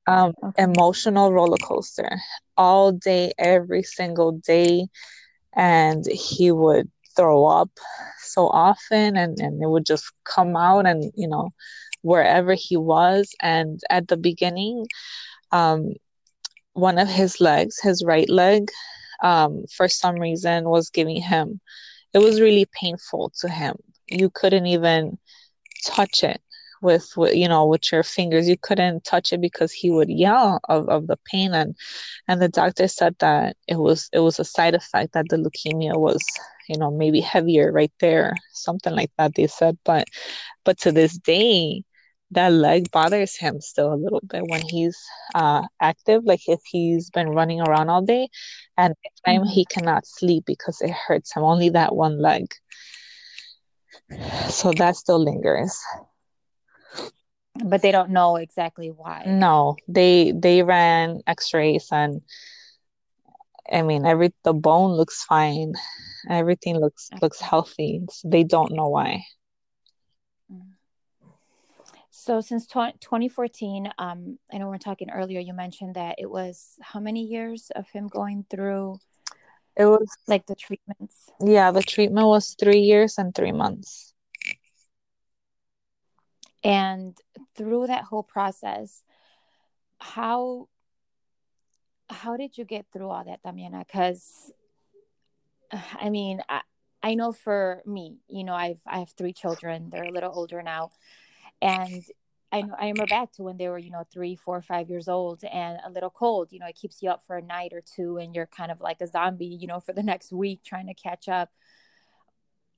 um, 0.06 0.32
emotional 0.58 1.32
roller 1.32 1.56
coaster 1.58 2.18
all 2.56 2.92
day, 2.92 3.32
every 3.38 3.82
single 3.82 4.32
day. 4.32 4.86
And 5.54 6.04
he 6.06 6.50
would 6.50 6.90
throw 7.16 7.46
up 7.46 7.70
so 8.18 8.48
often 8.48 9.16
and, 9.16 9.38
and 9.38 9.62
it 9.62 9.68
would 9.68 9.86
just 9.86 10.12
come 10.24 10.56
out 10.56 10.86
and, 10.86 11.12
you 11.14 11.28
know, 11.28 11.50
wherever 12.02 12.54
he 12.54 12.76
was. 12.76 13.34
And 13.40 13.80
at 13.90 14.08
the 14.08 14.16
beginning, 14.16 14.86
um, 15.52 15.92
one 16.74 16.98
of 16.98 17.08
his 17.08 17.40
legs, 17.40 17.78
his 17.80 18.04
right 18.04 18.28
leg, 18.28 18.70
um, 19.22 19.64
for 19.74 19.88
some 19.88 20.16
reason 20.16 20.68
was 20.68 20.90
giving 20.90 21.20
him, 21.20 21.60
it 22.12 22.18
was 22.18 22.40
really 22.40 22.66
painful 22.72 23.32
to 23.40 23.48
him. 23.48 23.76
You 24.08 24.30
couldn't 24.30 24.66
even 24.66 25.18
touch 25.86 26.24
it 26.24 26.40
with, 26.82 27.12
you 27.16 27.48
know 27.48 27.66
with 27.66 27.90
your 27.92 28.02
fingers 28.02 28.48
you 28.48 28.56
couldn't 28.58 29.04
touch 29.04 29.32
it 29.32 29.40
because 29.40 29.72
he 29.72 29.90
would 29.90 30.10
yell 30.10 30.60
of, 30.68 30.88
of 30.88 31.06
the 31.06 31.16
pain 31.24 31.54
and 31.54 31.76
and 32.28 32.42
the 32.42 32.48
doctor 32.48 32.88
said 32.88 33.14
that 33.20 33.56
it 33.68 33.78
was 33.78 34.10
it 34.12 34.18
was 34.18 34.40
a 34.40 34.44
side 34.44 34.74
effect 34.74 35.12
that 35.12 35.28
the 35.28 35.36
leukemia 35.36 35.96
was 35.96 36.20
you 36.68 36.78
know 36.78 36.90
maybe 36.90 37.20
heavier 37.20 37.72
right 37.72 37.92
there 38.00 38.34
something 38.52 38.94
like 38.94 39.10
that 39.18 39.34
they 39.34 39.46
said 39.46 39.76
but 39.84 40.06
but 40.64 40.78
to 40.78 40.92
this 40.92 41.18
day 41.18 41.82
that 42.32 42.52
leg 42.52 42.90
bothers 42.90 43.36
him 43.36 43.60
still 43.60 43.92
a 43.92 43.94
little 43.94 44.22
bit 44.26 44.44
when 44.48 44.62
he's 44.62 44.98
uh, 45.34 45.62
active, 45.80 46.24
like 46.24 46.40
if 46.48 46.60
he's 46.64 47.10
been 47.10 47.28
running 47.28 47.60
around 47.60 47.90
all 47.90 48.02
day, 48.02 48.28
and 48.76 48.94
time 49.26 49.44
he 49.44 49.62
mm-hmm. 49.62 49.80
cannot 49.80 50.06
sleep 50.06 50.44
because 50.46 50.80
it 50.80 50.90
hurts 50.90 51.34
him. 51.34 51.42
Only 51.42 51.68
that 51.70 51.94
one 51.94 52.20
leg. 52.20 52.52
So 54.48 54.72
that 54.72 54.96
still 54.96 55.22
lingers. 55.22 55.78
But 57.64 57.82
they 57.82 57.92
don't 57.92 58.10
know 58.10 58.36
exactly 58.36 58.88
why. 58.88 59.24
No, 59.26 59.76
they 59.86 60.32
they 60.32 60.62
ran 60.62 61.20
X-rays 61.26 61.88
and 61.92 62.22
I 63.70 63.82
mean 63.82 64.06
every 64.06 64.32
the 64.42 64.54
bone 64.54 64.92
looks 64.92 65.22
fine, 65.24 65.74
everything 66.28 66.78
looks 66.78 67.10
looks 67.20 67.40
healthy. 67.40 68.02
They 68.24 68.44
don't 68.44 68.72
know 68.72 68.88
why. 68.88 69.24
So 72.14 72.40
since 72.42 72.66
2014, 72.66 73.90
um, 73.98 74.38
I 74.52 74.58
know 74.58 74.68
we 74.68 74.76
are 74.76 74.78
talking 74.78 75.10
earlier. 75.10 75.40
You 75.40 75.54
mentioned 75.54 75.94
that 75.94 76.16
it 76.18 76.30
was 76.30 76.76
how 76.82 77.00
many 77.00 77.24
years 77.24 77.70
of 77.74 77.88
him 77.88 78.06
going 78.06 78.44
through? 78.50 78.98
It 79.76 79.86
was 79.86 80.06
like 80.28 80.46
the 80.46 80.54
treatments. 80.54 81.30
Yeah, 81.40 81.70
the 81.70 81.82
treatment 81.82 82.26
was 82.26 82.54
three 82.60 82.80
years 82.80 83.16
and 83.16 83.34
three 83.34 83.50
months. 83.50 84.12
And 86.62 87.16
through 87.56 87.86
that 87.86 88.04
whole 88.04 88.22
process, 88.22 89.02
how 89.98 90.68
how 92.10 92.36
did 92.36 92.58
you 92.58 92.64
get 92.64 92.86
through 92.92 93.08
all 93.08 93.24
that, 93.24 93.42
Damiana? 93.42 93.86
Because 93.86 94.52
I 96.00 96.10
mean, 96.10 96.40
I, 96.48 96.60
I 97.02 97.14
know 97.14 97.32
for 97.32 97.82
me, 97.86 98.18
you 98.28 98.44
know, 98.44 98.54
I've 98.54 98.80
I 98.86 98.98
have 98.98 99.10
three 99.10 99.32
children. 99.32 99.90
They're 99.90 100.04
a 100.04 100.10
little 100.10 100.32
older 100.34 100.62
now 100.62 100.90
and 101.62 102.04
I, 102.50 102.64
I 102.78 102.88
remember 102.88 103.06
back 103.06 103.32
to 103.32 103.42
when 103.42 103.56
they 103.56 103.68
were, 103.68 103.78
you 103.78 103.90
know, 103.90 104.04
three, 104.12 104.36
four, 104.36 104.60
five 104.60 104.90
years 104.90 105.08
old 105.08 105.42
and 105.44 105.78
a 105.86 105.90
little 105.90 106.10
cold. 106.10 106.52
You 106.52 106.58
know, 106.58 106.66
it 106.66 106.76
keeps 106.76 107.02
you 107.02 107.08
up 107.08 107.24
for 107.26 107.36
a 107.36 107.42
night 107.42 107.72
or 107.72 107.80
two, 107.80 108.18
and 108.18 108.34
you're 108.34 108.46
kind 108.46 108.70
of 108.70 108.80
like 108.80 109.00
a 109.00 109.06
zombie, 109.06 109.46
you 109.46 109.66
know, 109.66 109.80
for 109.86 109.94
the 109.94 110.02
next 110.02 110.32
week 110.32 110.60
trying 110.62 110.88
to 110.88 110.94
catch 110.94 111.28
up. 111.28 111.50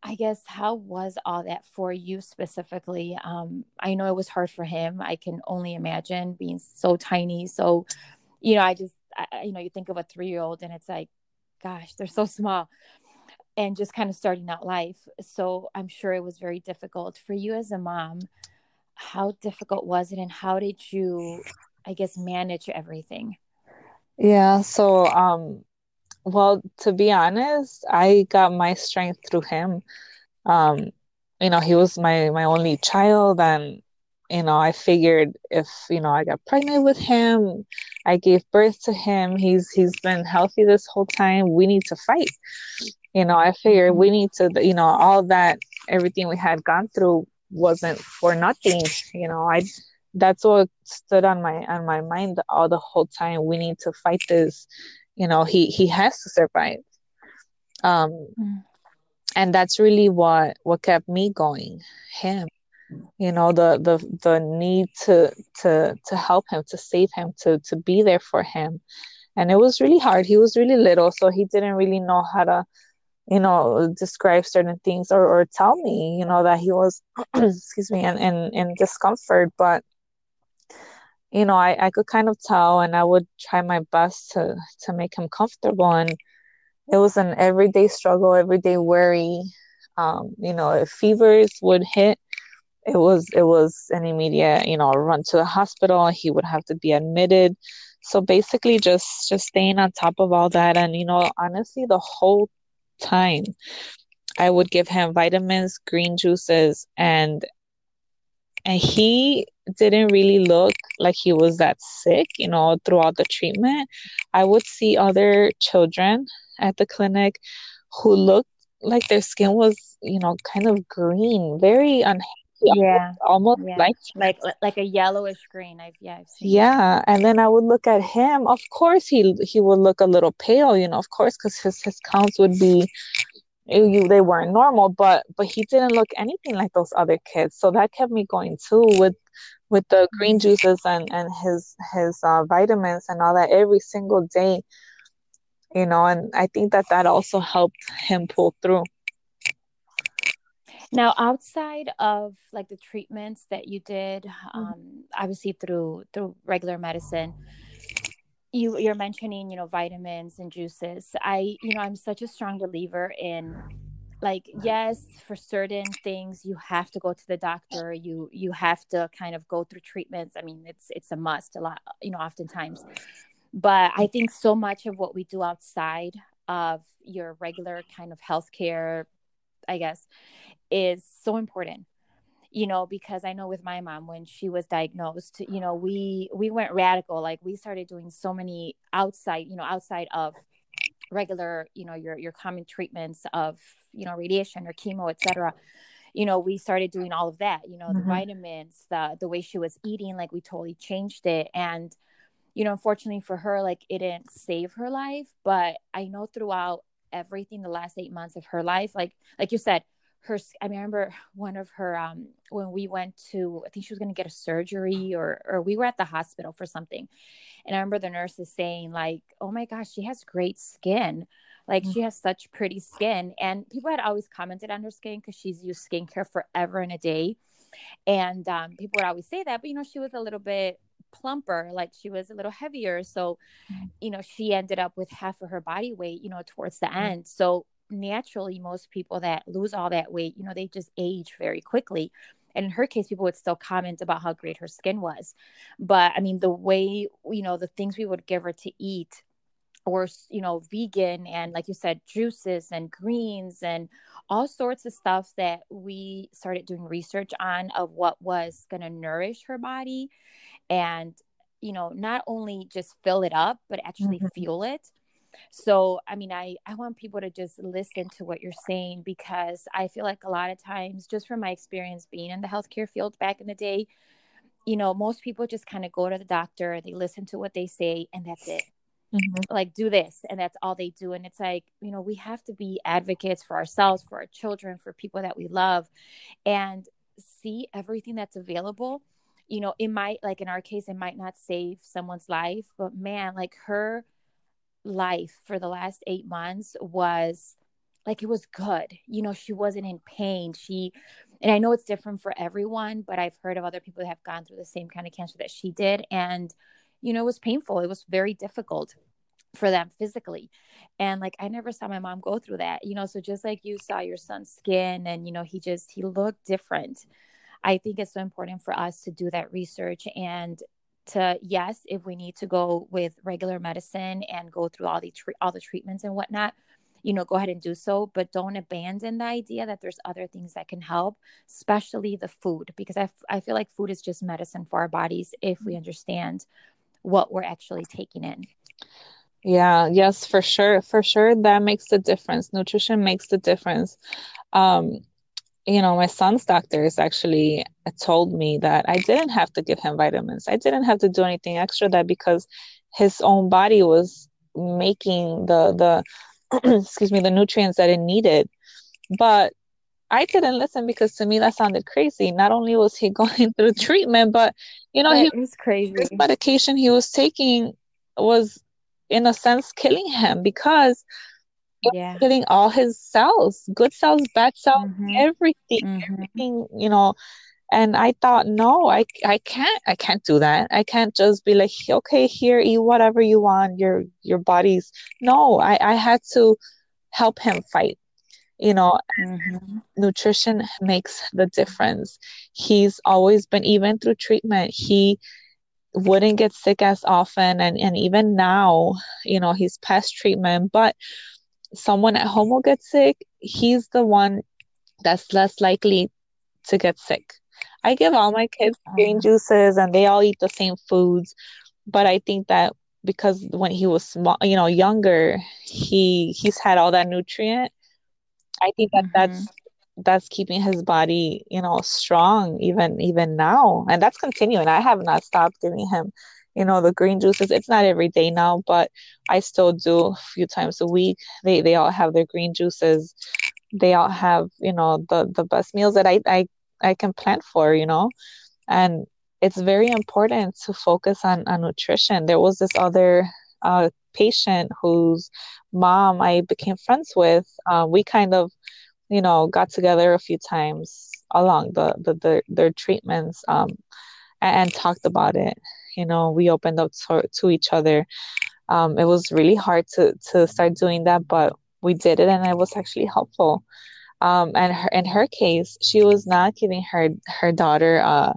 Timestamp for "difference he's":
391.46-393.00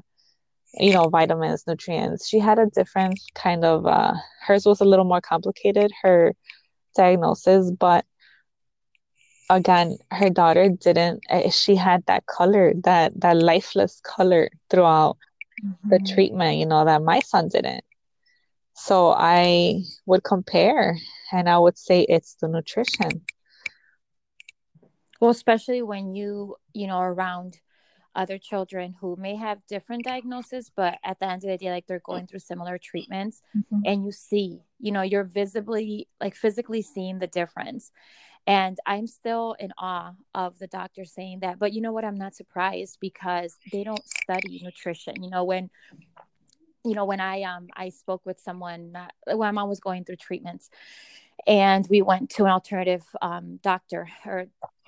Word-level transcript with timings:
you 0.73 0.91
know, 0.91 1.07
vitamins, 1.09 1.63
nutrients. 1.65 2.27
She 2.27 2.39
had 2.39 2.59
a 2.59 2.65
different 2.67 3.19
kind 3.35 3.63
of. 3.63 3.85
Uh, 3.85 4.13
hers 4.45 4.65
was 4.65 4.81
a 4.81 4.85
little 4.85 5.05
more 5.05 5.21
complicated. 5.21 5.91
Her 6.01 6.33
diagnosis, 6.95 7.71
but 7.71 8.05
again, 9.49 9.97
her 10.11 10.29
daughter 10.29 10.69
didn't. 10.69 11.23
Eh, 11.29 11.49
she 11.49 11.75
had 11.75 12.03
that 12.07 12.25
color, 12.25 12.73
that 12.83 13.19
that 13.21 13.37
lifeless 13.37 14.01
color 14.03 14.49
throughout 14.69 15.17
mm-hmm. 15.63 15.89
the 15.89 15.99
treatment. 15.99 16.57
You 16.57 16.65
know 16.65 16.85
that 16.85 17.01
my 17.01 17.19
son 17.19 17.49
didn't. 17.49 17.83
So 18.73 19.11
I 19.11 19.81
would 20.05 20.23
compare, 20.23 20.97
and 21.31 21.49
I 21.49 21.57
would 21.57 21.77
say 21.77 22.01
it's 22.01 22.35
the 22.35 22.47
nutrition. 22.47 23.25
Well, 25.19 25.31
especially 25.31 25.81
when 25.81 26.13
you, 26.13 26.57
you 26.73 26.85
know, 26.85 26.99
around 26.99 27.59
other 28.13 28.37
children 28.37 28.95
who 28.99 29.15
may 29.15 29.35
have 29.35 29.65
different 29.67 30.03
diagnoses, 30.03 30.71
but 30.75 30.97
at 31.03 31.19
the 31.19 31.27
end 31.27 31.43
of 31.43 31.49
the 31.49 31.57
day, 31.57 31.71
like 31.71 31.87
they're 31.87 32.01
going 32.03 32.27
through 32.27 32.39
similar 32.39 32.77
treatments, 32.77 33.41
mm-hmm. 33.55 33.81
and 33.85 34.05
you 34.05 34.11
see, 34.11 34.59
you 34.79 34.91
know, 34.91 35.01
you're 35.01 35.23
visibly, 35.23 36.07
like 36.21 36.35
physically 36.35 36.83
seeing 36.83 37.19
the 37.19 37.27
difference. 37.27 37.91
And 38.47 38.77
I'm 38.85 39.07
still 39.07 39.55
in 39.59 39.73
awe 39.77 40.13
of 40.33 40.57
the 40.57 40.67
doctor 40.67 41.03
saying 41.03 41.39
that. 41.41 41.59
But 41.59 41.73
you 41.73 41.81
know 41.81 41.91
what? 41.91 42.05
I'm 42.05 42.17
not 42.17 42.33
surprised 42.33 42.97
because 43.01 43.57
they 43.73 43.83
don't 43.83 44.01
study 44.23 44.61
nutrition. 44.63 45.21
You 45.21 45.29
know, 45.29 45.43
when 45.43 45.69
you 46.85 46.95
know 46.95 47.05
when 47.05 47.19
i 47.19 47.41
um 47.41 47.67
i 47.75 47.89
spoke 47.89 48.21
with 48.25 48.39
someone 48.39 48.95
uh, 48.95 49.35
when 49.35 49.39
my 49.39 49.51
mom 49.51 49.67
was 49.67 49.79
going 49.79 50.05
through 50.05 50.15
treatments 50.15 50.69
and 51.45 51.85
we 51.89 52.01
went 52.01 52.29
to 52.29 52.45
an 52.45 52.51
alternative 52.51 53.03
um, 53.21 53.59
doctor 53.61 54.07
or 54.25 54.45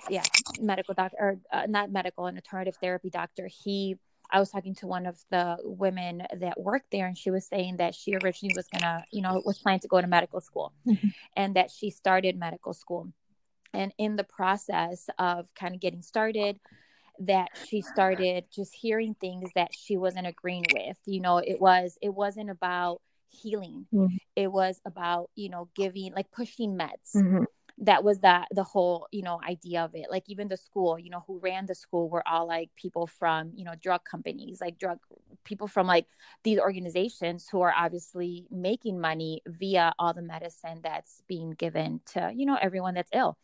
yeah 0.08 0.22
medical 0.60 0.94
doctor 0.94 1.16
or 1.20 1.38
uh, 1.52 1.66
not 1.68 1.92
medical 1.92 2.26
an 2.26 2.36
alternative 2.36 2.76
therapy 2.80 3.10
doctor 3.10 3.48
he 3.48 3.96
i 4.30 4.38
was 4.38 4.50
talking 4.50 4.74
to 4.74 4.86
one 4.86 5.04
of 5.04 5.18
the 5.30 5.58
women 5.62 6.22
that 6.38 6.58
worked 6.58 6.90
there 6.90 7.06
and 7.06 7.18
she 7.18 7.30
was 7.30 7.46
saying 7.46 7.76
that 7.76 7.94
she 7.94 8.16
originally 8.16 8.54
was 8.56 8.66
gonna 8.68 9.04
you 9.12 9.20
know 9.20 9.42
was 9.44 9.58
planning 9.58 9.80
to 9.80 9.88
go 9.88 10.00
to 10.00 10.06
medical 10.06 10.40
school 10.40 10.72
mm-hmm. 10.86 11.08
and 11.36 11.54
that 11.54 11.70
she 11.70 11.90
started 11.90 12.38
medical 12.38 12.72
school 12.72 13.12
and 13.72 13.92
in 13.98 14.16
the 14.16 14.24
process 14.24 15.08
of 15.18 15.52
kind 15.54 15.74
of 15.74 15.80
getting 15.80 16.02
started 16.02 16.58
that 17.20 17.48
she 17.68 17.82
started 17.82 18.44
just 18.54 18.74
hearing 18.74 19.14
things 19.20 19.50
that 19.54 19.70
she 19.72 19.96
wasn't 19.96 20.26
agreeing 20.26 20.64
with 20.72 20.96
you 21.06 21.20
know 21.20 21.38
it 21.38 21.60
was 21.60 21.98
it 22.00 22.14
wasn't 22.14 22.48
about 22.48 23.00
healing 23.28 23.86
mm-hmm. 23.92 24.16
it 24.34 24.50
was 24.50 24.80
about 24.84 25.30
you 25.34 25.48
know 25.48 25.68
giving 25.76 26.12
like 26.14 26.30
pushing 26.32 26.76
meds 26.76 27.14
mm-hmm. 27.14 27.44
That 27.80 28.04
was 28.04 28.20
that 28.20 28.46
the 28.50 28.62
whole 28.62 29.08
you 29.10 29.22
know 29.22 29.40
idea 29.48 29.82
of 29.82 29.94
it. 29.94 30.06
Like 30.10 30.24
even 30.28 30.48
the 30.48 30.56
school 30.56 30.98
you 30.98 31.10
know 31.10 31.24
who 31.26 31.38
ran 31.38 31.66
the 31.66 31.74
school 31.74 32.08
were 32.08 32.26
all 32.28 32.46
like 32.46 32.70
people 32.76 33.06
from 33.06 33.52
you 33.54 33.64
know 33.64 33.74
drug 33.80 34.04
companies 34.04 34.60
like 34.60 34.78
drug 34.78 34.98
people 35.44 35.66
from 35.66 35.86
like 35.86 36.06
these 36.44 36.58
organizations 36.58 37.48
who 37.50 37.62
are 37.62 37.74
obviously 37.76 38.46
making 38.50 39.00
money 39.00 39.40
via 39.46 39.92
all 39.98 40.12
the 40.12 40.22
medicine 40.22 40.80
that's 40.82 41.22
being 41.26 41.52
given 41.52 42.00
to 42.06 42.30
you 42.34 42.46
know 42.46 42.58
everyone 42.60 42.94
that's 42.94 43.10
ill. 43.14 43.36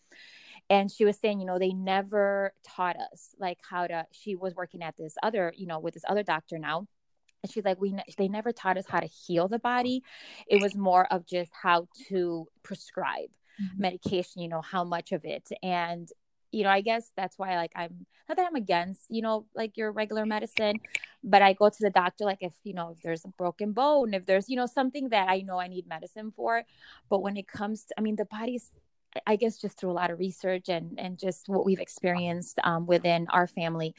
And 0.68 0.90
she 0.90 1.04
was 1.04 1.16
saying 1.18 1.40
you 1.40 1.46
know 1.46 1.58
they 1.58 1.72
never 1.72 2.52
taught 2.62 2.96
us 3.12 3.34
like 3.38 3.58
how 3.68 3.86
to 3.86 4.06
she 4.12 4.36
was 4.36 4.54
working 4.54 4.82
at 4.82 4.96
this 4.96 5.14
other 5.22 5.52
you 5.56 5.66
know 5.66 5.78
with 5.78 5.94
this 5.94 6.04
other 6.08 6.22
doctor 6.22 6.58
now. 6.58 6.86
And 7.42 7.50
she's 7.50 7.64
like 7.64 7.80
we 7.80 7.94
they 8.18 8.28
never 8.28 8.52
taught 8.52 8.76
us 8.76 8.86
how 8.86 9.00
to 9.00 9.06
heal 9.06 9.48
the 9.48 9.58
body. 9.58 10.02
It 10.46 10.60
was 10.60 10.74
more 10.74 11.06
of 11.10 11.24
just 11.24 11.52
how 11.62 11.88
to 12.08 12.48
prescribe 12.62 13.30
mm-hmm. 13.62 13.82
medication 13.82 14.42
you 14.42 14.48
know 14.48 14.60
how 14.60 14.84
much 14.84 15.12
of 15.12 15.24
it 15.24 15.48
and 15.62 16.10
you 16.52 16.62
know 16.62 16.70
i 16.70 16.80
guess 16.80 17.12
that's 17.16 17.38
why 17.38 17.56
like 17.56 17.72
i'm 17.76 18.06
not 18.28 18.36
that 18.36 18.46
i'm 18.46 18.54
against 18.54 19.04
you 19.10 19.22
know 19.22 19.46
like 19.54 19.76
your 19.76 19.92
regular 19.92 20.24
medicine 20.24 20.76
but 21.24 21.42
i 21.42 21.52
go 21.52 21.68
to 21.68 21.78
the 21.80 21.90
doctor 21.90 22.24
like 22.24 22.42
if 22.42 22.54
you 22.64 22.74
know 22.74 22.90
if 22.90 23.02
there's 23.02 23.24
a 23.24 23.28
broken 23.28 23.72
bone 23.72 24.14
if 24.14 24.24
there's 24.26 24.48
you 24.48 24.56
know 24.56 24.66
something 24.66 25.08
that 25.08 25.28
i 25.28 25.40
know 25.40 25.58
i 25.58 25.68
need 25.68 25.86
medicine 25.86 26.32
for 26.34 26.62
but 27.08 27.22
when 27.22 27.36
it 27.36 27.46
comes 27.46 27.84
to 27.84 27.94
i 27.98 28.00
mean 28.00 28.16
the 28.16 28.24
body's 28.26 28.72
I 29.26 29.36
guess 29.36 29.58
just 29.58 29.78
through 29.78 29.90
a 29.90 29.92
lot 29.92 30.10
of 30.10 30.18
research 30.18 30.68
and 30.68 30.98
and 30.98 31.18
just 31.18 31.48
what 31.48 31.64
we've 31.64 31.80
experienced 31.80 32.58
um, 32.64 32.86
within 32.86 33.26
our 33.30 33.46
family, 33.46 33.94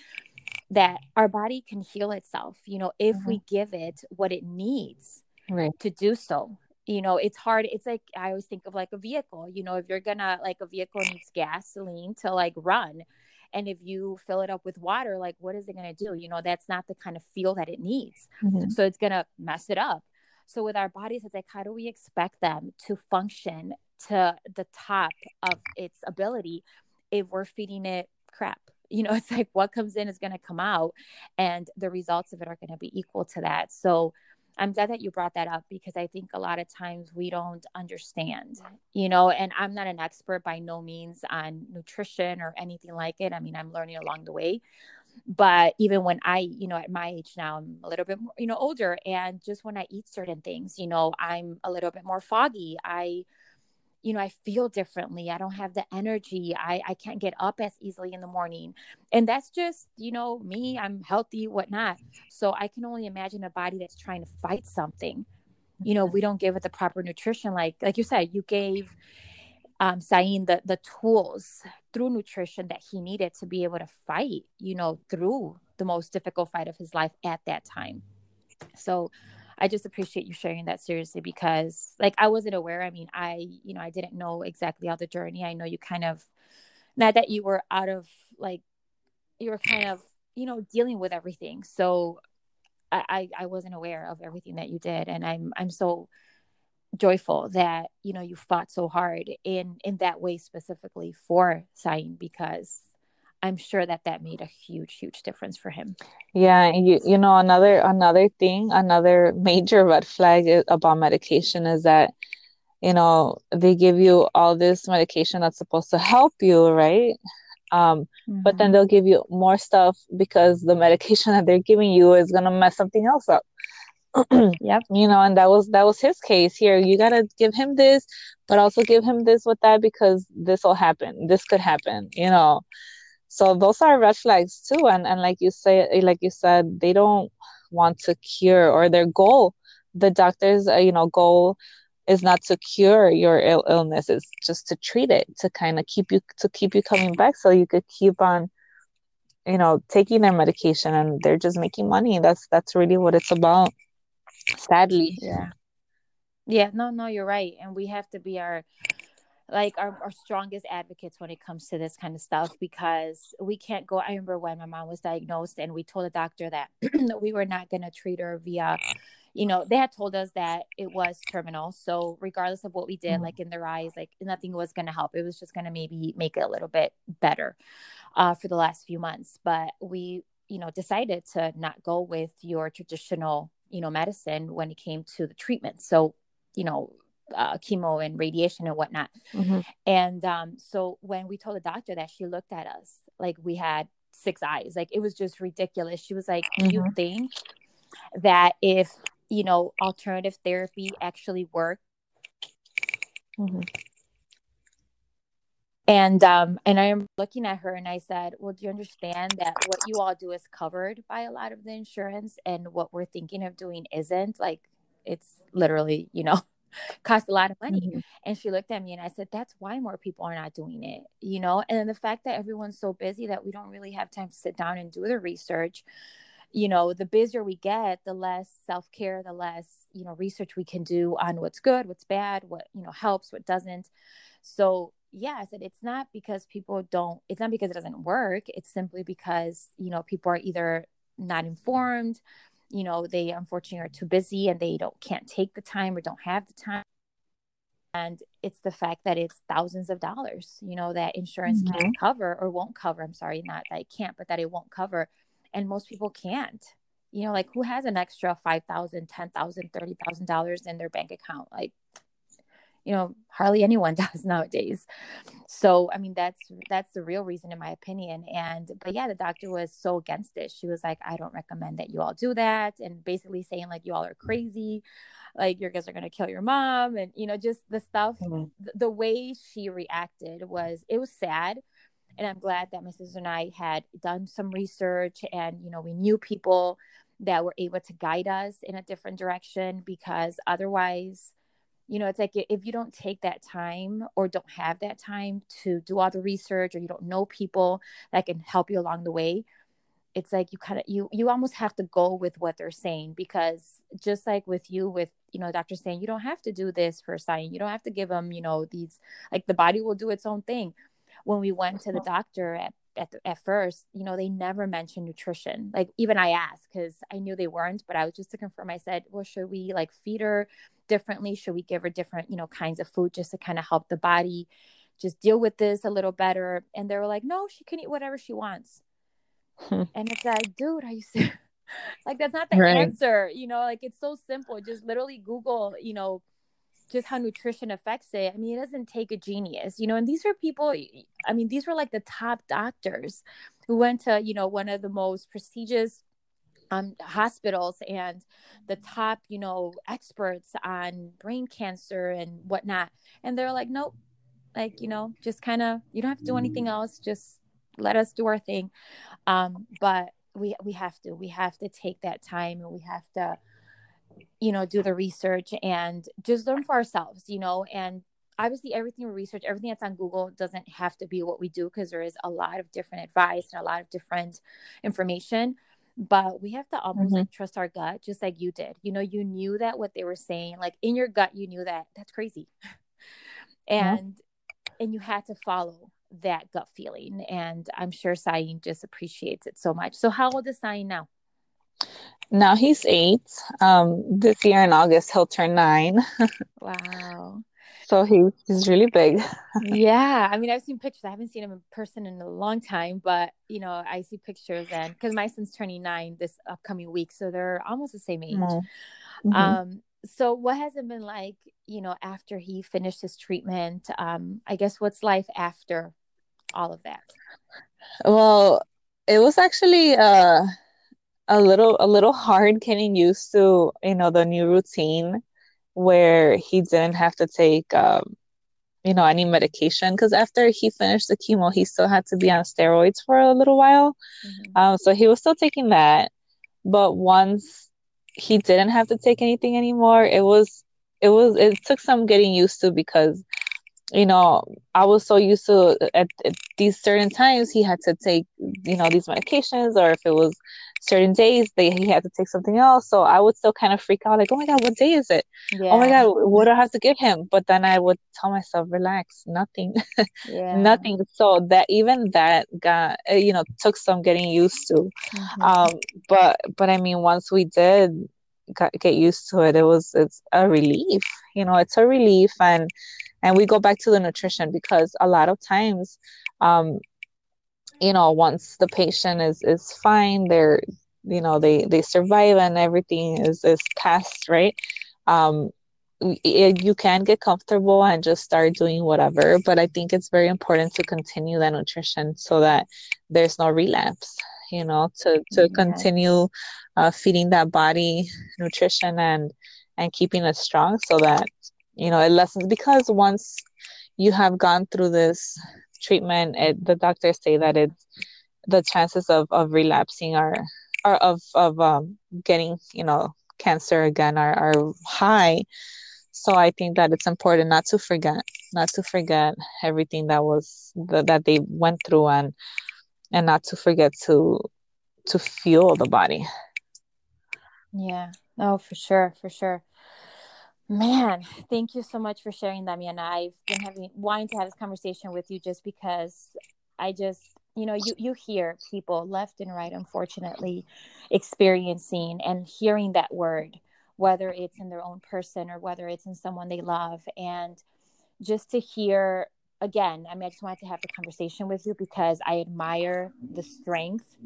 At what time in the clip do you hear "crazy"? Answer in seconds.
274.15-274.83, 382.11-382.47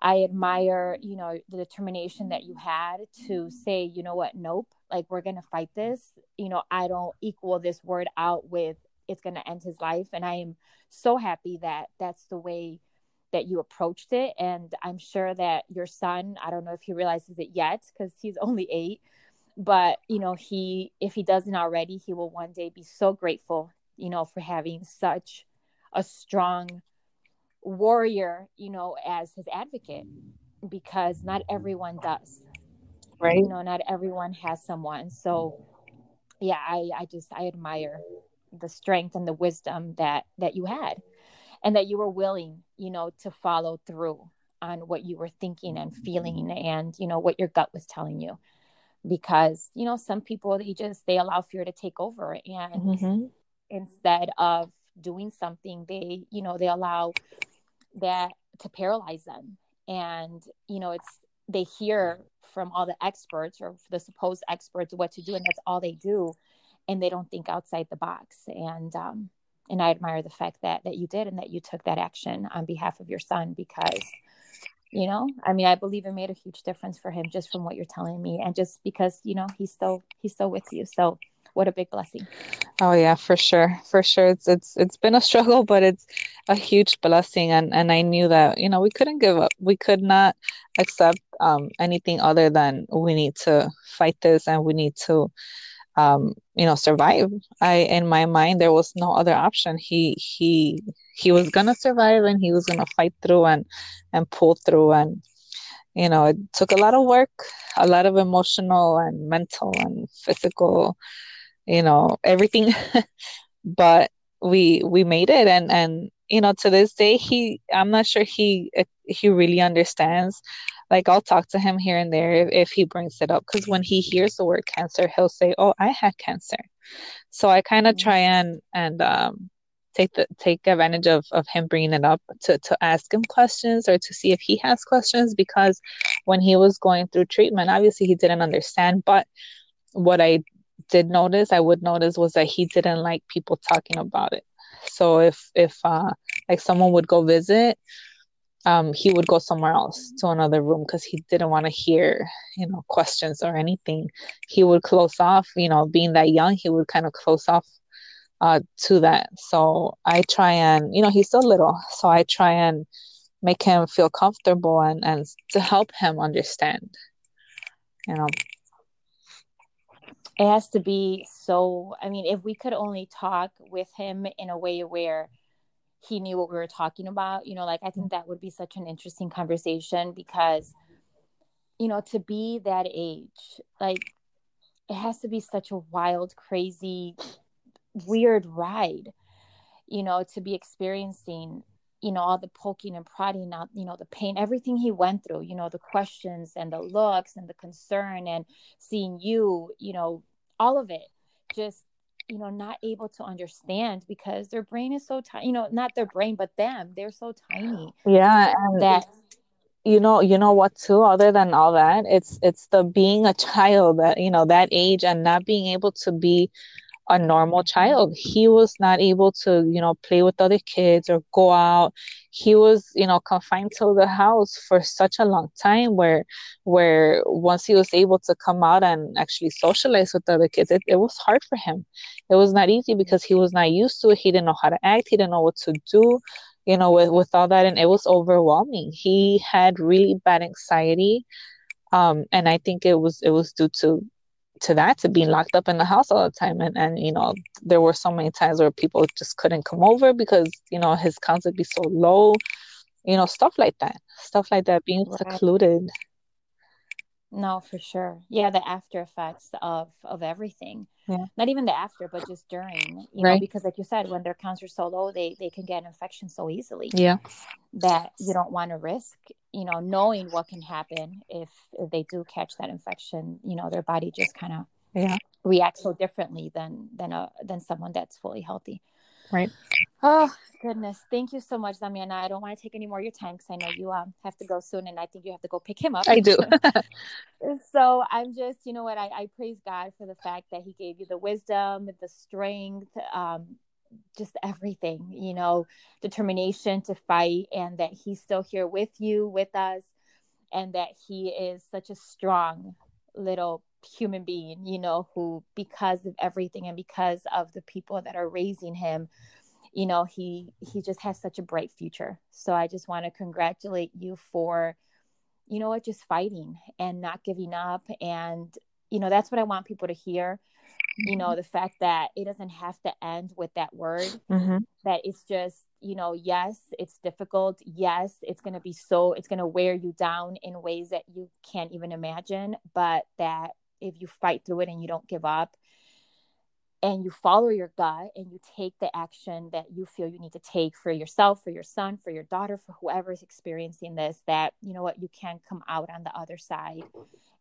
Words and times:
I 0.00 0.22
admire, 0.24 0.98
you 1.00 1.16
know, 1.16 1.38
the 1.48 1.56
determination 1.56 2.28
that 2.28 2.44
you 2.44 2.54
had 2.54 2.98
to 3.26 3.50
say, 3.50 3.90
you 3.94 4.02
know 4.02 4.14
what, 4.14 4.34
nope 4.34 4.68
like 4.90 5.06
we're 5.08 5.22
gonna 5.22 5.42
fight 5.42 5.70
this. 5.74 6.18
You 6.36 6.48
know 6.48 6.62
i 6.70 6.88
don't 6.88 7.14
equal 7.20 7.58
this 7.58 7.82
word 7.82 8.08
out 8.16 8.50
with 8.50 8.76
it's 9.08 9.20
gonna 9.20 9.42
end 9.46 9.62
his 9.62 9.80
life. 9.80 10.08
And 10.12 10.24
i 10.24 10.34
am 10.34 10.56
so 10.88 11.16
happy 11.16 11.58
that 11.62 11.86
that's 11.98 12.26
the 12.26 12.38
way 12.38 12.80
that 13.32 13.46
you 13.46 13.60
approached 13.60 14.12
it. 14.12 14.32
And 14.38 14.72
i'm 14.82 14.98
sure 14.98 15.34
that 15.34 15.64
your 15.68 15.86
son 15.86 16.36
i 16.44 16.50
don't 16.50 16.64
know 16.64 16.74
if 16.74 16.82
he 16.82 16.92
realizes 16.92 17.38
it 17.38 17.50
yet 17.52 17.82
because 17.92 18.14
he's 18.20 18.38
only 18.40 18.68
eight 18.70 19.00
but 19.56 19.98
you 20.08 20.18
know 20.18 20.34
he 20.34 20.92
if 21.00 21.14
he 21.14 21.22
doesn't 21.22 21.56
already 21.56 21.96
he 21.96 22.12
will 22.12 22.28
one 22.28 22.52
day 22.52 22.70
be 22.74 22.82
so 22.82 23.14
grateful 23.14 23.70
you 23.96 24.10
know 24.10 24.26
for 24.26 24.40
having 24.40 24.84
such 24.84 25.46
a 25.94 26.02
strong 26.02 26.82
warrior 27.66 28.48
you 28.56 28.70
know 28.70 28.96
as 29.06 29.32
his 29.34 29.46
advocate 29.52 30.06
because 30.68 31.22
not 31.22 31.42
everyone 31.50 31.98
does. 32.02 32.40
Right. 33.18 33.36
You 33.36 33.48
know 33.48 33.62
not 33.62 33.80
everyone 33.88 34.32
has 34.34 34.64
someone. 34.64 35.10
So 35.10 35.64
yeah 36.38 36.58
i 36.68 36.90
i 36.94 37.06
just 37.06 37.32
i 37.32 37.46
admire 37.46 37.98
the 38.60 38.68
strength 38.68 39.14
and 39.14 39.26
the 39.26 39.32
wisdom 39.32 39.94
that 39.96 40.24
that 40.36 40.54
you 40.54 40.66
had 40.66 41.00
and 41.64 41.76
that 41.76 41.86
you 41.86 41.96
were 41.96 42.10
willing 42.10 42.62
you 42.76 42.90
know 42.90 43.10
to 43.22 43.30
follow 43.30 43.80
through 43.86 44.20
on 44.62 44.80
what 44.80 45.04
you 45.04 45.16
were 45.16 45.30
thinking 45.40 45.78
and 45.78 45.94
feeling 45.94 46.50
and 46.50 46.94
you 46.98 47.06
know 47.06 47.18
what 47.18 47.38
your 47.38 47.48
gut 47.48 47.70
was 47.72 47.86
telling 47.86 48.20
you. 48.20 48.38
Because 49.06 49.70
you 49.74 49.84
know 49.84 49.96
some 49.96 50.20
people 50.20 50.58
they 50.58 50.74
just 50.74 51.06
they 51.06 51.18
allow 51.18 51.42
fear 51.42 51.64
to 51.64 51.72
take 51.72 52.00
over 52.00 52.32
and 52.32 52.82
mm-hmm. 52.82 53.24
instead 53.70 54.30
of 54.38 54.70
doing 55.00 55.30
something 55.30 55.84
they 55.88 56.24
you 56.30 56.42
know 56.42 56.58
they 56.58 56.68
allow 56.68 57.12
that 57.96 58.32
to 58.60 58.68
paralyze 58.68 59.24
them. 59.24 59.56
And 59.88 60.42
you 60.68 60.80
know 60.80 60.92
it's 60.92 61.18
they 61.48 61.64
hear 61.78 62.20
from 62.54 62.72
all 62.72 62.86
the 62.86 62.96
experts 63.02 63.60
or 63.60 63.76
the 63.90 64.00
supposed 64.00 64.42
experts 64.48 64.92
what 64.92 65.12
to 65.12 65.22
do 65.22 65.34
and 65.34 65.44
that's 65.44 65.60
all 65.66 65.80
they 65.80 65.92
do. 65.92 66.32
And 66.88 67.02
they 67.02 67.08
don't 67.08 67.30
think 67.30 67.48
outside 67.48 67.86
the 67.90 67.96
box. 67.96 68.36
And 68.46 68.94
um 68.96 69.30
and 69.68 69.82
i 69.82 69.90
admire 69.90 70.22
the 70.22 70.30
fact 70.30 70.58
that 70.62 70.82
that 70.84 70.96
you 70.96 71.06
did 71.08 71.26
and 71.26 71.38
that 71.38 71.50
you 71.50 71.60
took 71.60 71.82
that 71.84 71.98
action 71.98 72.48
on 72.54 72.64
behalf 72.64 73.00
of 73.00 73.08
your 73.08 73.18
son 73.18 73.52
because 73.56 74.00
you 74.92 75.08
know 75.08 75.28
i 75.42 75.52
mean 75.52 75.66
i 75.66 75.74
believe 75.74 76.06
it 76.06 76.12
made 76.12 76.30
a 76.30 76.34
huge 76.34 76.62
difference 76.62 76.98
for 76.98 77.10
him 77.10 77.24
just 77.32 77.50
from 77.50 77.64
what 77.64 77.74
you're 77.74 77.84
telling 77.84 78.22
me 78.22 78.40
and 78.44 78.54
just 78.54 78.80
because 78.84 79.18
you 79.24 79.34
know 79.34 79.46
he's 79.58 79.72
still 79.72 80.04
he's 80.20 80.32
still 80.32 80.50
with 80.50 80.64
you. 80.72 80.84
So 80.84 81.18
what 81.56 81.68
a 81.68 81.72
big 81.72 81.90
blessing. 81.90 82.26
Oh 82.80 82.92
yeah 82.92 83.14
for 83.14 83.36
sure 83.36 83.80
for 83.90 84.02
sure. 84.02 84.26
It's 84.26 84.46
it's 84.46 84.76
it's 84.76 84.96
been 84.98 85.14
a 85.14 85.20
struggle 85.28 85.64
but 85.64 85.82
it's 85.82 86.06
a 86.48 86.54
huge 86.54 87.00
blessing 87.00 87.50
and 87.50 87.74
and 87.74 87.90
i 87.90 88.02
knew 88.02 88.28
that 88.28 88.58
you 88.58 88.68
know 88.68 88.80
we 88.80 88.90
couldn't 88.90 89.18
give 89.18 89.38
up. 89.38 89.52
We 89.58 89.76
could 89.76 90.02
not 90.02 90.36
accept 90.78 91.20
um, 91.40 91.70
anything 91.80 92.20
other 92.20 92.50
than 92.50 92.86
we 92.92 93.14
need 93.14 93.34
to 93.46 93.70
fight 93.98 94.16
this 94.20 94.46
and 94.46 94.64
we 94.64 94.74
need 94.74 94.94
to 95.06 95.30
um, 95.96 96.34
you 96.54 96.66
know 96.66 96.74
survive. 96.74 97.30
I 97.62 97.74
in 97.96 98.06
my 98.06 98.26
mind 98.26 98.60
there 98.60 98.72
was 98.72 98.92
no 98.94 99.12
other 99.12 99.34
option. 99.34 99.78
He 99.78 100.14
he 100.18 100.82
he 101.14 101.32
was 101.32 101.48
gonna 101.48 101.74
survive 101.74 102.24
and 102.24 102.38
he 102.40 102.52
was 102.52 102.66
gonna 102.66 102.86
fight 102.96 103.14
through 103.22 103.46
and 103.46 103.64
and 104.12 104.30
pull 104.30 104.58
through. 104.66 104.92
And 104.92 105.22
you 105.94 106.10
know 106.10 106.26
it 106.26 106.36
took 106.52 106.72
a 106.72 106.76
lot 106.76 106.94
of 106.94 107.06
work 107.06 107.30
a 107.76 107.86
lot 107.86 108.06
of 108.06 108.16
emotional 108.16 108.98
and 108.98 109.28
mental 109.28 109.72
and 109.78 110.08
physical 110.10 110.96
you 111.66 111.82
know 111.82 112.16
everything 112.24 112.72
but 113.64 114.10
we 114.40 114.82
we 114.84 115.04
made 115.04 115.30
it. 115.30 115.48
And 115.48 115.70
and 115.70 116.10
you 116.28 116.40
know 116.40 116.52
to 116.54 116.70
this 116.70 116.92
day 116.94 117.16
he 117.16 117.60
i'm 117.72 117.90
not 117.90 118.06
sure 118.06 118.24
he 118.24 118.70
he 119.06 119.28
really 119.28 119.60
understands. 119.60 120.40
Like 120.90 121.08
i'll 121.08 121.22
talk 121.22 121.48
to 121.48 121.58
him 121.58 121.78
here 121.78 121.98
and 121.98 122.12
there 122.12 122.32
if, 122.32 122.48
if 122.52 122.70
he 122.70 122.84
brings 122.84 123.18
it 123.20 123.30
up. 123.30 123.44
Because 123.50 123.68
when 123.68 123.82
he 123.82 124.00
hears 124.00 124.36
the 124.36 124.44
word 124.44 124.66
cancer 124.66 125.10
he'll 125.14 125.28
say 125.28 125.54
oh 125.58 125.74
i 125.78 125.88
had 125.88 126.16
cancer. 126.18 126.58
So 127.30 127.48
i 127.48 127.62
kind 127.62 127.86
of 127.86 127.96
mm-hmm. 127.96 128.04
try 128.04 128.18
and 128.18 128.60
and 128.74 129.02
um 129.02 129.50
take 129.94 130.12
the 130.12 130.26
take 130.38 130.66
advantage 130.66 131.06
of 131.06 131.24
of 131.32 131.46
him 131.48 131.66
bringing 131.66 131.94
it 131.94 132.04
up 132.04 132.20
to 132.42 132.58
to 132.58 132.76
ask 132.82 133.12
him 133.12 133.22
questions 133.24 133.88
or 133.88 133.98
to 133.98 134.14
see 134.14 134.30
if 134.32 134.40
he 134.40 134.58
has 134.58 134.84
questions 134.84 135.34
because 135.34 135.80
when 136.26 136.40
he 136.40 136.54
was 136.54 136.76
going 136.78 137.06
through 137.08 137.24
treatment 137.24 137.70
obviously 137.70 138.06
he 138.06 138.14
didn't 138.14 138.42
understand 138.42 139.02
but 139.06 139.26
what 139.94 140.20
i 140.20 140.38
did 140.90 141.08
notice, 141.08 141.52
I 141.52 141.60
would 141.60 141.82
notice 141.82 142.16
was 142.16 142.32
that 142.32 142.46
he 142.46 142.66
didn't 142.66 143.02
like 143.02 143.22
people 143.28 143.56
talking 143.56 143.98
about 143.98 144.32
it. 144.32 144.44
So 144.84 145.20
if 145.20 145.50
if 145.54 145.76
uh, 145.84 146.10
like 146.48 146.60
someone 146.60 146.92
would 146.92 147.08
go 147.08 147.22
visit, 147.24 147.78
um, 148.64 148.92
he 148.92 149.10
would 149.10 149.26
go 149.26 149.38
somewhere 149.38 149.72
else 149.72 150.12
to 150.18 150.28
another 150.28 150.62
room 150.62 150.84
because 150.86 151.04
he 151.04 151.22
didn't 151.30 151.50
want 151.50 151.66
to 151.66 151.72
hear 151.72 152.28
you 152.56 152.66
know 152.68 152.84
questions 152.88 153.42
or 153.42 153.56
anything. 153.56 154.08
He 154.48 154.64
would 154.64 154.82
close 154.82 155.18
off. 155.20 155.48
You 155.56 155.68
know, 155.68 155.86
being 155.86 156.12
that 156.14 156.30
young, 156.30 156.54
he 156.54 156.68
would 156.68 156.88
kind 156.88 157.06
of 157.06 157.12
close 157.12 157.48
off 157.48 157.66
uh, 158.40 158.60
to 158.84 159.00
that. 159.00 159.30
So 159.36 159.96
I 160.04 160.22
try 160.30 160.52
and 160.52 160.94
you 160.94 161.02
know 161.02 161.10
he's 161.10 161.30
so 161.30 161.40
little, 161.40 161.78
so 161.90 162.08
I 162.08 162.24
try 162.28 162.52
and 162.52 162.86
make 163.42 163.62
him 163.62 163.86
feel 163.86 164.10
comfortable 164.10 164.80
and 164.80 165.04
and 165.04 165.26
to 165.50 165.60
help 165.60 165.90
him 165.98 166.18
understand. 166.18 166.90
You 168.06 168.14
know 168.14 168.26
it 170.38 170.46
has 170.46 170.68
to 170.68 170.80
be 170.80 171.26
so 171.32 171.94
i 172.02 172.08
mean 172.08 172.26
if 172.26 172.42
we 172.44 172.54
could 172.54 172.72
only 172.72 173.08
talk 173.12 173.50
with 173.70 173.88
him 173.96 174.26
in 174.38 174.50
a 174.50 174.58
way 174.58 174.82
where 174.82 175.28
he 176.06 176.20
knew 176.20 176.36
what 176.36 176.50
we 176.50 176.56
were 176.56 176.66
talking 176.66 177.06
about 177.06 177.46
you 177.46 177.54
know 177.54 177.64
like 177.64 177.80
i 177.82 177.90
think 177.90 178.10
that 178.10 178.28
would 178.28 178.40
be 178.40 178.50
such 178.50 178.76
an 178.76 178.86
interesting 178.86 179.30
conversation 179.30 180.12
because 180.12 180.74
you 181.78 181.88
know, 181.88 182.00
to 182.12 182.18
be 182.18 182.60
that 182.64 182.86
age, 182.92 183.60
like 183.80 184.14
it 184.88 184.94
has 184.94 185.20
to 185.20 185.28
be 185.28 185.40
such 185.40 185.70
a 185.70 185.76
wild, 185.76 186.34
crazy, 186.36 187.14
weird 188.06 188.46
ride, 188.46 189.12
you 189.86 190.02
know, 190.02 190.24
to 190.34 190.40
be 190.40 190.54
experiencing, 190.54 191.62
you 192.06 192.12
know, 192.12 192.20
all 192.20 192.38
the 192.38 192.48
poking 192.48 192.96
and 192.96 193.04
prodding 193.04 193.52
out, 193.52 193.68
you 193.74 193.84
know, 193.84 193.96
the 193.98 194.06
pain, 194.06 194.38
everything 194.38 194.76
he 194.76 194.92
went 194.92 195.24
through, 195.24 195.42
you 195.42 195.56
know, 195.56 195.68
the 195.68 195.78
questions 195.78 196.52
and 196.56 196.72
the 196.72 196.80
looks 196.80 197.36
and 197.36 197.48
the 197.48 197.54
concern 197.54 198.28
and 198.28 198.44
seeing 198.78 199.18
you, 199.20 199.72
you 199.78 199.92
know, 199.92 200.22
all 200.60 200.78
of 200.78 200.90
it 200.90 201.08
just 201.54 201.84
you 202.28 202.38
know 202.38 202.50
not 202.50 202.76
able 202.82 203.08
to 203.08 203.22
understand 203.22 204.04
because 204.08 204.48
their 204.48 204.62
brain 204.62 204.92
is 204.92 205.06
so 205.06 205.20
tiny 205.20 205.46
you 205.46 205.52
know 205.52 205.68
not 205.70 205.94
their 205.94 206.06
brain 206.06 206.34
but 206.34 206.50
them 206.58 206.92
they're 206.96 207.12
so 207.12 207.32
tiny 207.52 207.94
yeah 208.04 208.52
and 208.52 208.82
that 208.82 209.04
you 209.84 210.00
know 210.00 210.20
you 210.20 210.36
know 210.36 210.52
what 210.52 210.74
too 210.74 211.02
other 211.02 211.30
than 211.30 211.54
all 211.54 211.72
that 211.72 212.04
it's 212.08 212.38
it's 212.42 212.66
the 212.68 212.82
being 212.82 213.26
a 213.26 213.34
child 213.34 214.00
that 214.00 214.18
you 214.18 214.30
know 214.30 214.44
that 214.44 214.68
age 214.72 215.04
and 215.04 215.22
not 215.22 215.44
being 215.44 215.72
able 215.72 215.92
to 215.92 216.10
be 216.10 216.50
a 217.08 217.18
normal 217.18 217.62
child. 217.62 218.12
He 218.16 218.48
was 218.48 218.74
not 218.80 219.00
able 219.00 219.32
to 219.44 219.64
you 219.70 219.80
know 219.80 219.94
play 220.06 220.22
with 220.22 220.40
other 220.40 220.58
kids 220.58 221.08
or 221.08 221.22
go 221.32 221.52
out. 221.52 221.92
He 222.30 222.54
was 222.54 222.90
you 222.94 223.06
know 223.06 223.20
confined 223.20 223.72
to 223.78 223.94
the 223.98 224.06
house 224.06 224.56
for 224.68 224.82
such 224.82 225.16
a 225.18 225.24
long 225.24 225.48
time 225.62 225.96
where 225.96 226.24
where 226.64 227.22
once 227.26 227.64
he 227.66 227.74
was 227.74 227.92
able 227.94 228.18
to 228.20 228.34
come 228.44 228.62
out 228.62 228.82
and 228.84 229.16
actually 229.18 229.50
socialize 229.50 230.12
with 230.14 230.28
other 230.28 230.48
kids 230.48 230.70
it, 230.70 230.82
it 230.86 230.96
was 230.96 231.16
hard 231.18 231.42
for 231.44 231.56
him. 231.56 231.84
It 232.30 232.36
was 232.36 232.52
not 232.52 232.68
easy 232.70 232.94
because 232.94 233.22
he 233.24 233.34
was 233.34 233.52
not 233.52 233.70
used 233.70 234.00
to 234.02 234.10
it. 234.10 234.18
He 234.18 234.30
didn't 234.32 234.46
know 234.46 234.56
how 234.62 234.70
to 234.70 234.78
act. 234.84 235.08
He 235.08 235.16
didn't 235.16 235.30
know 235.30 235.42
what 235.42 235.56
to 235.64 235.72
do 235.90 236.20
you 236.66 236.76
know 236.76 236.90
with, 236.92 237.10
with 237.10 237.30
all 237.34 237.48
that. 237.48 237.66
And 237.66 237.78
it 237.78 237.88
was 237.88 238.06
overwhelming. 238.06 238.90
He 238.92 239.40
had 239.50 239.78
really 239.80 240.16
bad 240.24 240.42
anxiety 240.42 241.24
um, 241.92 242.24
and 242.32 242.48
i 242.48 242.58
think 242.58 242.84
it 242.84 242.94
was 243.00 243.20
it 243.22 243.30
was 243.30 243.52
due 243.52 243.68
to 243.80 244.00
to 244.60 244.74
that 244.74 244.98
to 244.98 245.08
being 245.08 245.28
locked 245.28 245.54
up 245.54 245.68
in 245.68 245.78
the 245.78 245.84
house 245.84 246.10
all 246.10 246.24
the 246.24 246.30
time. 246.30 246.60
And 246.60 246.76
and 246.76 246.98
you 246.98 247.12
know 247.12 247.34
there 247.62 247.80
were 247.80 247.92
so 247.92 248.10
many 248.10 248.30
times 248.30 248.60
where 248.60 248.70
people 248.70 249.04
just 249.16 249.36
couldn't 249.36 249.64
come 249.64 249.82
over 249.82 250.12
because 250.12 250.50
you 250.70 250.78
know 250.78 250.94
his 250.94 251.18
counts 251.18 251.46
would 251.46 251.56
be 251.56 251.64
so 251.64 251.82
low 251.82 252.34
you 253.04 253.16
know 253.16 253.26
stuff 253.26 253.54
like 253.56 253.78
that 253.78 253.96
stuff 254.18 254.48
like 254.50 254.66
that 254.66 254.84
being 254.84 255.04
right. 255.08 255.18
secluded. 255.18 255.88
No 257.30 257.60
for 257.60 257.78
sure. 257.78 258.20
Yeah 258.28 258.50
the 258.50 258.66
after 258.66 259.00
effects 259.00 259.50
of 259.62 259.88
of 260.04 260.22
everything 260.22 260.86
yeah. 261.08 261.24
not 261.36 261.48
even 261.48 261.64
the 261.64 261.76
after 261.76 262.08
but 262.08 262.26
just 262.26 262.48
during 262.48 263.06
you 263.12 263.22
right. 263.22 263.34
know 263.34 263.40
because 263.40 263.64
like 263.64 263.78
you 263.78 263.84
said 263.84 264.08
when 264.08 264.22
their 264.22 264.34
counts 264.34 264.62
are 264.62 264.68
so 264.68 264.86
low 264.86 265.12
they 265.12 265.36
they 265.38 265.50
can 265.50 265.64
get 265.64 265.82
an 265.82 265.86
infection 265.86 266.28
so 266.28 266.50
easily 266.50 266.90
yeah 266.94 267.16
that 267.74 268.12
you 268.18 268.32
don't 268.32 268.50
want 268.50 268.70
to 268.70 268.76
risk 268.76 269.16
you 269.52 269.64
know 269.64 269.80
knowing 269.80 270.28
what 270.30 270.48
can 270.48 270.62
happen 270.62 271.22
if 271.28 271.48
if 271.72 271.90
they 271.90 272.04
do 272.10 272.24
catch 272.32 272.56
that 272.58 272.68
infection 272.68 273.38
you 273.44 273.56
know 273.56 273.70
their 273.70 273.82
body 273.82 274.12
just 274.16 274.34
kind 274.34 274.52
of 274.52 274.66
yeah 274.94 275.16
reacts 275.44 275.82
so 275.82 275.92
differently 275.92 276.50
than 276.54 276.88
than 276.96 277.12
a 277.12 277.30
than 277.44 277.60
someone 277.60 277.92
that's 277.92 278.16
fully 278.16 278.40
healthy 278.40 278.80
right. 279.32 279.50
Oh 280.02 280.32
goodness. 280.62 280.98
Thank 281.10 281.32
you 281.32 281.40
so 281.40 281.58
much 281.58 281.78
Damiana. 281.78 282.12
i 282.12 282.28
don't 282.28 282.40
want 282.40 282.56
to 282.56 282.62
take 282.62 282.74
any 282.74 282.86
more 282.86 282.98
of 282.98 283.04
your 283.04 283.12
time 283.12 283.36
because 283.36 283.46
i 283.50 283.56
know 283.56 283.68
you 283.76 283.90
um 283.90 284.14
have 284.24 284.36
to 284.38 284.46
go 284.46 284.60
soon 284.60 284.86
and 284.86 284.98
i 284.98 285.06
think 285.06 285.24
you 285.24 285.32
have 285.32 285.42
to 285.42 285.48
go 285.48 285.60
pick 285.60 285.82
him 285.82 285.94
up. 285.94 286.08
I 286.08 286.20
do. 286.20 286.36
So 287.72 288.02
i'm 288.10 288.34
just 288.34 288.60
you 288.64 288.72
know 288.72 288.84
what? 288.84 288.98
I, 288.98 289.08
I 289.14 289.28
praise 289.36 289.58
god 289.66 289.92
for 289.98 290.06
the 290.06 290.16
fact 290.16 290.46
that 290.52 290.62
he 290.64 290.74
gave 290.78 290.98
you 291.00 291.06
the 291.08 291.18
wisdom 291.18 291.88
the 292.00 292.08
strength 292.08 292.90
um 293.14 293.56
just 294.16 294.36
everything, 294.42 295.08
you 295.10 295.34
know, 295.34 295.66
determination 296.02 296.82
to 296.82 296.94
fight, 296.94 297.46
and 297.54 297.78
that 297.78 297.92
he's 297.92 298.20
still 298.20 298.42
here 298.42 298.66
with 298.66 298.88
you, 298.98 299.28
with 299.28 299.54
us, 299.54 299.82
and 300.52 300.72
that 300.74 300.88
he 301.06 301.28
is 301.28 301.62
such 301.70 301.90
a 301.90 301.94
strong 301.94 302.74
little 303.14 303.62
human 303.86 304.24
being, 304.24 304.66
you 304.66 304.78
know, 304.78 305.08
who, 305.14 305.42
because 305.54 306.06
of 306.06 306.14
everything 306.18 306.66
and 306.66 306.76
because 306.76 307.22
of 307.34 307.52
the 307.52 307.62
people 307.62 308.00
that 308.02 308.16
are 308.16 308.28
raising 308.28 308.74
him, 308.74 309.08
you 309.72 309.86
know, 309.86 310.04
he 310.04 310.52
he 310.60 310.80
just 310.82 311.02
has 311.02 311.20
such 311.20 311.38
a 311.38 311.42
bright 311.42 311.70
future. 311.70 312.18
So 312.30 312.54
I 312.54 312.66
just 312.66 312.88
want 312.88 313.04
to 313.04 313.10
congratulate 313.10 313.90
you 313.98 314.16
for, 314.32 314.76
you 315.46 315.58
know 315.58 315.68
what, 315.68 315.84
just 315.84 316.04
fighting 316.04 316.56
and 316.78 317.00
not 317.00 317.24
giving 317.24 317.52
up. 317.52 317.86
And, 318.00 318.54
you 318.90 319.00
know, 319.00 319.10
that's 319.10 319.30
what 319.30 319.38
I 319.38 319.44
want 319.44 319.66
people 319.66 319.88
to 319.88 319.94
hear 319.94 320.40
you 320.96 321.16
know 321.16 321.28
mm-hmm. 321.28 321.36
the 321.36 321.42
fact 321.42 321.76
that 321.80 322.08
it 322.16 322.24
doesn't 322.24 322.48
have 322.48 322.80
to 322.82 322.92
end 323.02 323.32
with 323.36 323.50
that 323.54 323.74
word 323.74 324.08
mm-hmm. 324.30 324.58
that 324.84 325.00
it's 325.04 325.22
just 325.24 325.56
you 325.80 325.94
know 325.94 326.14
yes 326.14 326.58
it's 326.78 326.98
difficult 327.02 327.60
yes 327.64 328.14
it's 328.22 328.40
going 328.40 328.54
to 328.54 328.60
be 328.60 328.72
so 328.72 329.12
it's 329.12 329.28
going 329.28 329.38
to 329.38 329.46
wear 329.46 329.74
you 329.74 329.94
down 329.98 330.36
in 330.42 330.60
ways 330.62 330.90
that 330.90 331.02
you 331.12 331.28
can't 331.52 331.72
even 331.72 331.92
imagine 331.92 332.56
but 332.74 333.04
that 333.18 333.50
if 333.80 334.00
you 334.00 334.06
fight 334.06 334.42
through 334.44 334.60
it 334.60 334.68
and 334.68 334.82
you 334.82 334.88
don't 334.88 335.08
give 335.08 335.24
up 335.24 335.56
and 336.82 337.04
you 337.04 337.10
follow 337.10 337.48
your 337.48 337.72
gut 337.76 338.10
and 338.14 338.30
you 338.30 338.38
take 338.56 338.74
the 338.80 338.94
action 338.94 339.48
that 339.52 339.66
you 339.74 339.86
feel 339.86 340.08
you 340.08 340.20
need 340.20 340.32
to 340.32 340.40
take 340.40 340.76
for 340.76 340.90
yourself 340.90 341.42
for 341.42 341.50
your 341.50 341.62
son 341.62 341.96
for 341.96 342.10
your 342.10 342.22
daughter 342.24 342.56
for 342.56 342.74
whoever 342.80 343.12
is 343.12 343.22
experiencing 343.22 343.94
this 343.94 344.22
that 344.26 344.52
you 344.60 344.74
know 344.74 344.82
what 344.82 345.00
you 345.00 345.08
can 345.18 345.40
come 345.48 345.62
out 345.68 345.88
on 345.92 346.04
the 346.04 346.16
other 346.16 346.36
side 346.36 346.84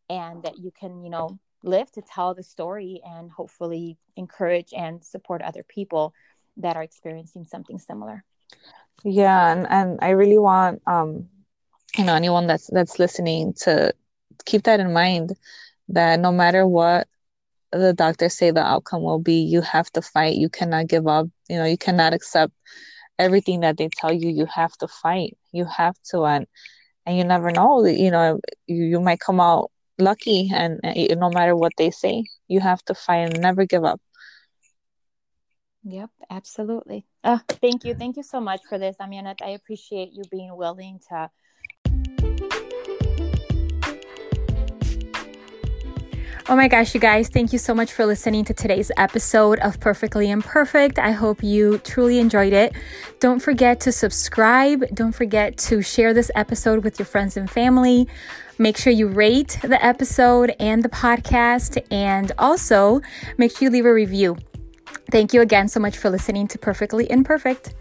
and 0.09 0.43
that 0.43 0.57
you 0.57 0.71
can 0.71 1.03
you 1.03 1.09
know 1.09 1.37
live 1.63 1.91
to 1.91 2.01
tell 2.01 2.33
the 2.33 2.43
story 2.43 3.01
and 3.05 3.31
hopefully 3.31 3.97
encourage 4.15 4.73
and 4.75 5.03
support 5.03 5.41
other 5.41 5.63
people 5.63 6.13
that 6.57 6.75
are 6.75 6.83
experiencing 6.83 7.43
something 7.45 7.79
similar. 7.79 8.23
Yeah 9.03 9.51
and, 9.51 9.67
and 9.69 9.99
i 10.01 10.09
really 10.09 10.37
want 10.37 10.81
um 10.87 11.27
you 11.97 12.05
know 12.05 12.15
anyone 12.15 12.47
that's 12.47 12.67
that's 12.67 12.97
listening 12.97 13.53
to 13.53 13.93
keep 14.45 14.63
that 14.63 14.79
in 14.79 14.93
mind 14.93 15.35
that 15.89 16.19
no 16.19 16.31
matter 16.31 16.65
what 16.67 17.07
the 17.71 17.93
doctors 17.93 18.33
say 18.35 18.51
the 18.51 18.61
outcome 18.61 19.03
will 19.03 19.19
be 19.19 19.41
you 19.43 19.61
have 19.61 19.89
to 19.91 20.01
fight. 20.01 20.35
You 20.35 20.49
cannot 20.49 20.87
give 20.87 21.07
up. 21.07 21.27
You 21.49 21.57
know 21.57 21.65
you 21.65 21.77
cannot 21.77 22.13
accept 22.13 22.53
everything 23.19 23.61
that 23.61 23.77
they 23.77 23.89
tell 23.89 24.13
you. 24.13 24.29
You 24.29 24.45
have 24.47 24.73
to 24.77 24.87
fight. 24.87 25.37
You 25.51 25.65
have 25.65 25.95
to 26.11 26.23
and 26.25 26.47
and 27.05 27.17
you 27.17 27.23
never 27.23 27.51
know. 27.51 27.85
You 27.85 28.11
know 28.11 28.39
you, 28.67 28.83
you 28.85 28.99
might 29.01 29.19
come 29.19 29.39
out 29.39 29.71
lucky 29.99 30.49
and 30.53 30.79
uh, 30.83 30.93
no 31.15 31.29
matter 31.29 31.55
what 31.55 31.73
they 31.77 31.89
say 31.91 32.23
you 32.47 32.59
have 32.59 32.83
to 32.85 32.93
fight 32.93 33.29
and 33.31 33.41
never 33.41 33.65
give 33.65 33.83
up. 33.85 34.01
Yep 35.83 36.09
absolutely. 36.29 37.05
Uh, 37.23 37.39
thank 37.61 37.85
you. 37.85 37.93
Thank 37.93 38.17
you 38.17 38.23
so 38.23 38.39
much 38.39 38.61
for 38.67 38.77
this 38.77 38.97
mean 39.07 39.27
i 39.27 39.49
appreciate 39.49 40.11
you 40.13 40.23
being 40.29 40.55
willing 40.55 40.99
to 41.09 41.29
Oh 46.47 46.55
my 46.55 46.67
gosh, 46.67 46.93
you 46.93 46.99
guys, 46.99 47.27
thank 47.27 47.53
you 47.53 47.57
so 47.57 47.73
much 47.73 47.91
for 47.91 48.05
listening 48.05 48.45
to 48.45 48.53
today's 48.53 48.91
episode 48.97 49.57
of 49.61 49.79
Perfectly 49.79 50.29
Imperfect. 50.29 50.99
I 50.99 51.09
hope 51.09 51.41
you 51.41 51.79
truly 51.79 52.19
enjoyed 52.19 52.53
it. 52.53 52.73
Don't 53.19 53.39
forget 53.39 53.79
to 53.79 53.91
subscribe. 53.91 54.85
Don't 54.93 55.11
forget 55.11 55.57
to 55.57 55.81
share 55.81 56.13
this 56.13 56.29
episode 56.35 56.83
with 56.83 56.99
your 56.99 57.07
friends 57.07 57.35
and 57.35 57.49
family. 57.49 58.07
Make 58.59 58.77
sure 58.77 58.93
you 58.93 59.07
rate 59.07 59.57
the 59.63 59.83
episode 59.83 60.53
and 60.59 60.83
the 60.83 60.89
podcast, 60.89 61.83
and 61.89 62.31
also 62.37 63.01
make 63.39 63.57
sure 63.57 63.65
you 63.65 63.71
leave 63.71 63.87
a 63.87 63.93
review. 63.93 64.37
Thank 65.09 65.33
you 65.33 65.41
again 65.41 65.67
so 65.67 65.79
much 65.79 65.97
for 65.97 66.11
listening 66.11 66.47
to 66.49 66.59
Perfectly 66.59 67.09
Imperfect. 67.09 67.73